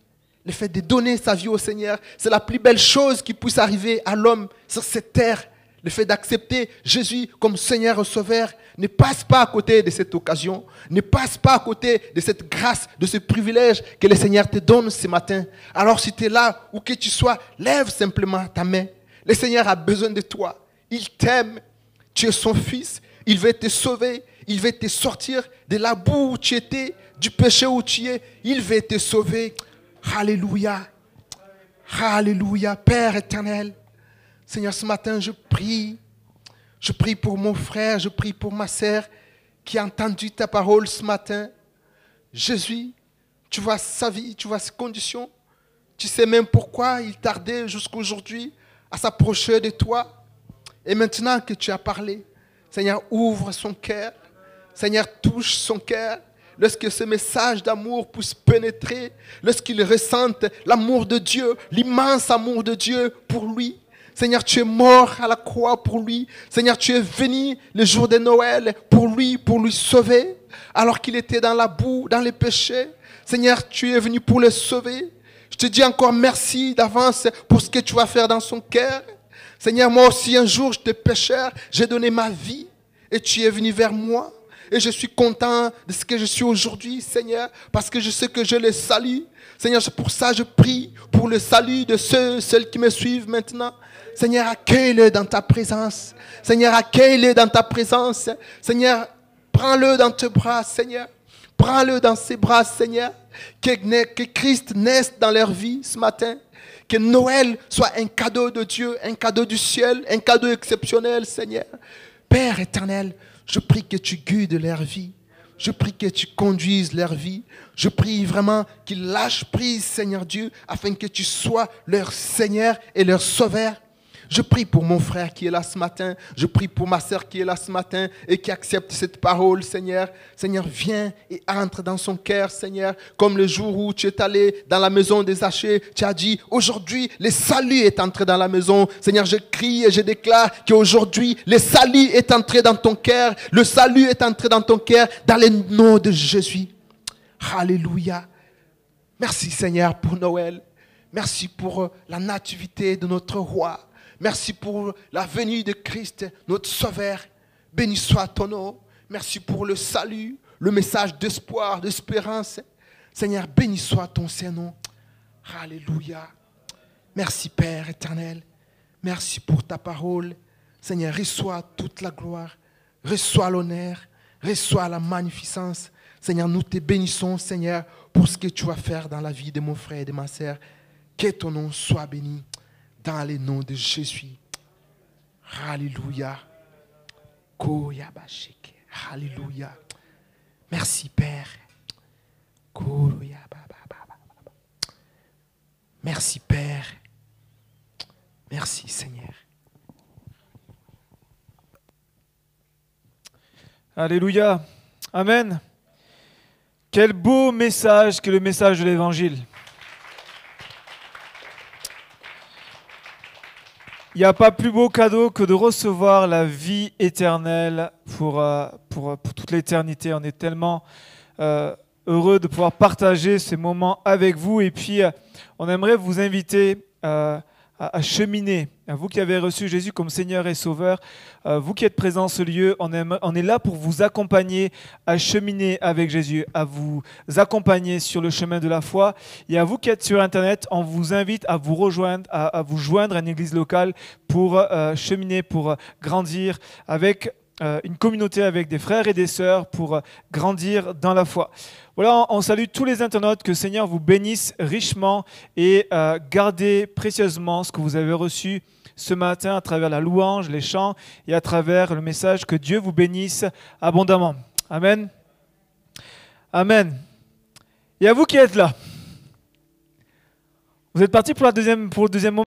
[0.46, 3.60] Le fait de donner sa vie au Seigneur, c'est la plus belle chose qui puisse
[3.60, 5.48] arriver à l'homme sur cette terre.
[5.84, 10.14] Le fait d'accepter Jésus comme Seigneur et Sauveur, ne passe pas à côté de cette
[10.14, 14.50] occasion, ne passe pas à côté de cette grâce, de ce privilège que le Seigneur
[14.50, 15.46] te donne ce matin.
[15.74, 18.86] Alors si tu es là, où que tu sois, lève simplement ta main.
[19.26, 20.66] Le Seigneur a besoin de toi.
[20.90, 21.60] Il t'aime.
[22.14, 23.02] Tu es son fils.
[23.26, 24.24] Il veut te sauver.
[24.48, 28.22] Il veut te sortir de la boue où tu étais, du péché où tu es.
[28.44, 29.54] Il veut te sauver.
[30.18, 30.88] Alléluia.
[32.00, 32.76] Alléluia.
[32.76, 33.74] Père éternel.
[34.52, 35.98] Seigneur, ce matin, je prie
[36.78, 39.06] je prie pour mon frère, je prie pour ma sœur
[39.64, 41.50] qui a entendu ta parole ce matin.
[42.34, 42.92] Jésus,
[43.50, 45.30] tu vois sa vie, tu vois ses conditions.
[45.96, 48.52] Tu sais même pourquoi il tardait jusqu'à aujourd'hui
[48.92, 50.22] à s'approcher de toi.
[50.86, 52.26] Et maintenant que tu as parlé,
[52.70, 54.12] Seigneur, ouvre son cœur.
[54.74, 56.20] Seigneur, touche son cœur.
[56.58, 63.16] lorsque ce message d'amour puisse pénétrer, lorsqu'il ressente l'amour de Dieu, l'immense amour de Dieu
[63.30, 63.81] pour lui.
[64.14, 66.28] Seigneur, tu es mort à la croix pour lui.
[66.50, 70.36] Seigneur, tu es venu le jour de Noël pour lui, pour lui sauver,
[70.74, 72.90] alors qu'il était dans la boue, dans les péchés.
[73.26, 75.12] Seigneur, tu es venu pour le sauver.
[75.50, 79.02] Je te dis encore merci d'avance pour ce que tu vas faire dans son cœur.
[79.60, 82.68] Seigneur, moi aussi un jour, j'étais pécheur, j'ai donné ma vie
[83.12, 84.34] et tu es venu vers moi.
[84.72, 88.30] Et je suis content de ce que je suis aujourd'hui, Seigneur, parce que je sais
[88.30, 89.20] que je le salue.
[89.58, 93.28] Seigneur, c'est pour ça je prie pour le salut de ceux, celles qui me suivent
[93.28, 93.74] maintenant.
[94.16, 96.14] Seigneur, accueille-le dans ta présence.
[96.44, 98.30] Seigneur, accueille-le dans ta présence.
[98.62, 99.08] Seigneur,
[99.52, 101.08] prends-le dans tes bras, Seigneur.
[101.58, 103.12] Prends-le dans ses bras, Seigneur.
[103.62, 106.38] Que, Christ naisse dans leur vie ce matin.
[106.88, 111.66] Que Noël soit un cadeau de Dieu, un cadeau du ciel, un cadeau exceptionnel, Seigneur.
[112.28, 113.16] Père éternel,
[113.46, 115.12] je prie que tu guides leur vie.
[115.58, 117.44] Je prie que tu conduises leur vie.
[117.76, 123.04] Je prie vraiment qu'ils lâchent prise, Seigneur Dieu, afin que tu sois leur Seigneur et
[123.04, 123.81] leur Sauveur.
[124.32, 126.16] Je prie pour mon frère qui est là ce matin.
[126.38, 129.62] Je prie pour ma soeur qui est là ce matin et qui accepte cette parole,
[129.62, 130.08] Seigneur.
[130.38, 132.94] Seigneur, viens et entre dans son cœur, Seigneur.
[133.18, 136.40] Comme le jour où tu es allé dans la maison des Hachés, tu as dit,
[136.50, 138.88] aujourd'hui, le salut est entré dans la maison.
[139.02, 143.36] Seigneur, je crie et je déclare qu'aujourd'hui, le salut est entré dans ton cœur.
[143.52, 146.70] Le salut est entré dans ton cœur dans le nom de Jésus.
[147.54, 148.24] Alléluia.
[149.20, 150.62] Merci Seigneur pour Noël.
[151.12, 153.91] Merci pour la nativité de notre roi.
[154.22, 157.20] Merci pour la venue de Christ, notre Sauveur.
[157.74, 158.80] Béni soit ton nom.
[159.10, 162.60] Merci pour le salut, le message d'espoir, d'espérance.
[163.12, 164.76] Seigneur, béni soit ton Saint-Nom.
[165.60, 166.30] Alléluia.
[167.16, 168.44] Merci Père éternel.
[169.02, 170.36] Merci pour ta parole.
[170.80, 172.56] Seigneur, reçois toute la gloire,
[173.04, 173.98] reçois l'honneur,
[174.44, 175.92] reçois la magnificence.
[176.20, 179.60] Seigneur, nous te bénissons, Seigneur, pour ce que tu vas faire dans la vie de
[179.60, 180.60] mon frère et de ma sœur.
[181.18, 182.44] Que ton nom soit béni
[183.04, 184.38] dans le nom de Jésus.
[185.68, 186.40] Alléluia.
[189.12, 189.78] Alléluia.
[190.72, 191.48] Merci Père.
[196.04, 196.86] Merci Père.
[198.50, 199.34] Merci Seigneur.
[203.96, 204.66] Alléluia.
[205.14, 205.60] Amen.
[206.90, 209.38] Quel beau message que le message de l'Évangile.
[214.14, 218.68] Il n'y a pas plus beau cadeau que de recevoir la vie éternelle pour, euh,
[218.90, 220.14] pour toute l'éternité.
[220.14, 220.84] On est tellement
[221.40, 221.74] euh,
[222.08, 224.60] heureux de pouvoir partager ces moments avec vous.
[224.60, 225.12] Et puis, euh,
[225.60, 226.86] on aimerait vous inviter
[227.82, 228.68] à, cheminer.
[228.88, 231.00] Vous qui avez reçu Jésus comme Seigneur et Sauveur,
[231.48, 234.72] euh, vous qui êtes présents ce lieu, on, est là pour vous accompagner
[235.08, 237.02] à cheminer avec Jésus, à vous
[237.38, 239.16] accompagner sur le chemin de la foi.
[239.50, 242.78] Et à vous qui êtes sur Internet, on vous invite à vous rejoindre, à, vous
[242.78, 243.94] joindre à une église locale
[244.28, 247.41] pour euh, cheminer, pour grandir avec euh,
[247.84, 250.02] une communauté avec des frères et des sœurs pour euh,
[250.32, 251.52] grandir dans la foi.
[251.96, 255.26] Voilà, on, salue tous les internautes, que Seigneur vous bénisse richement
[255.56, 258.64] et euh, gardez précieusement ce que vous avez reçu
[258.96, 260.96] ce matin à travers la louange, les chants
[261.28, 262.46] et à travers le message.
[262.46, 263.46] Que Dieu vous bénisse
[263.80, 264.36] abondamment.
[264.70, 265.10] Amen.
[266.52, 266.98] Amen.
[268.00, 268.74] Et à vous qui êtes là.
[270.94, 271.48] Vous êtes partis pour,
[271.92, 272.40] pour le deuxième moment?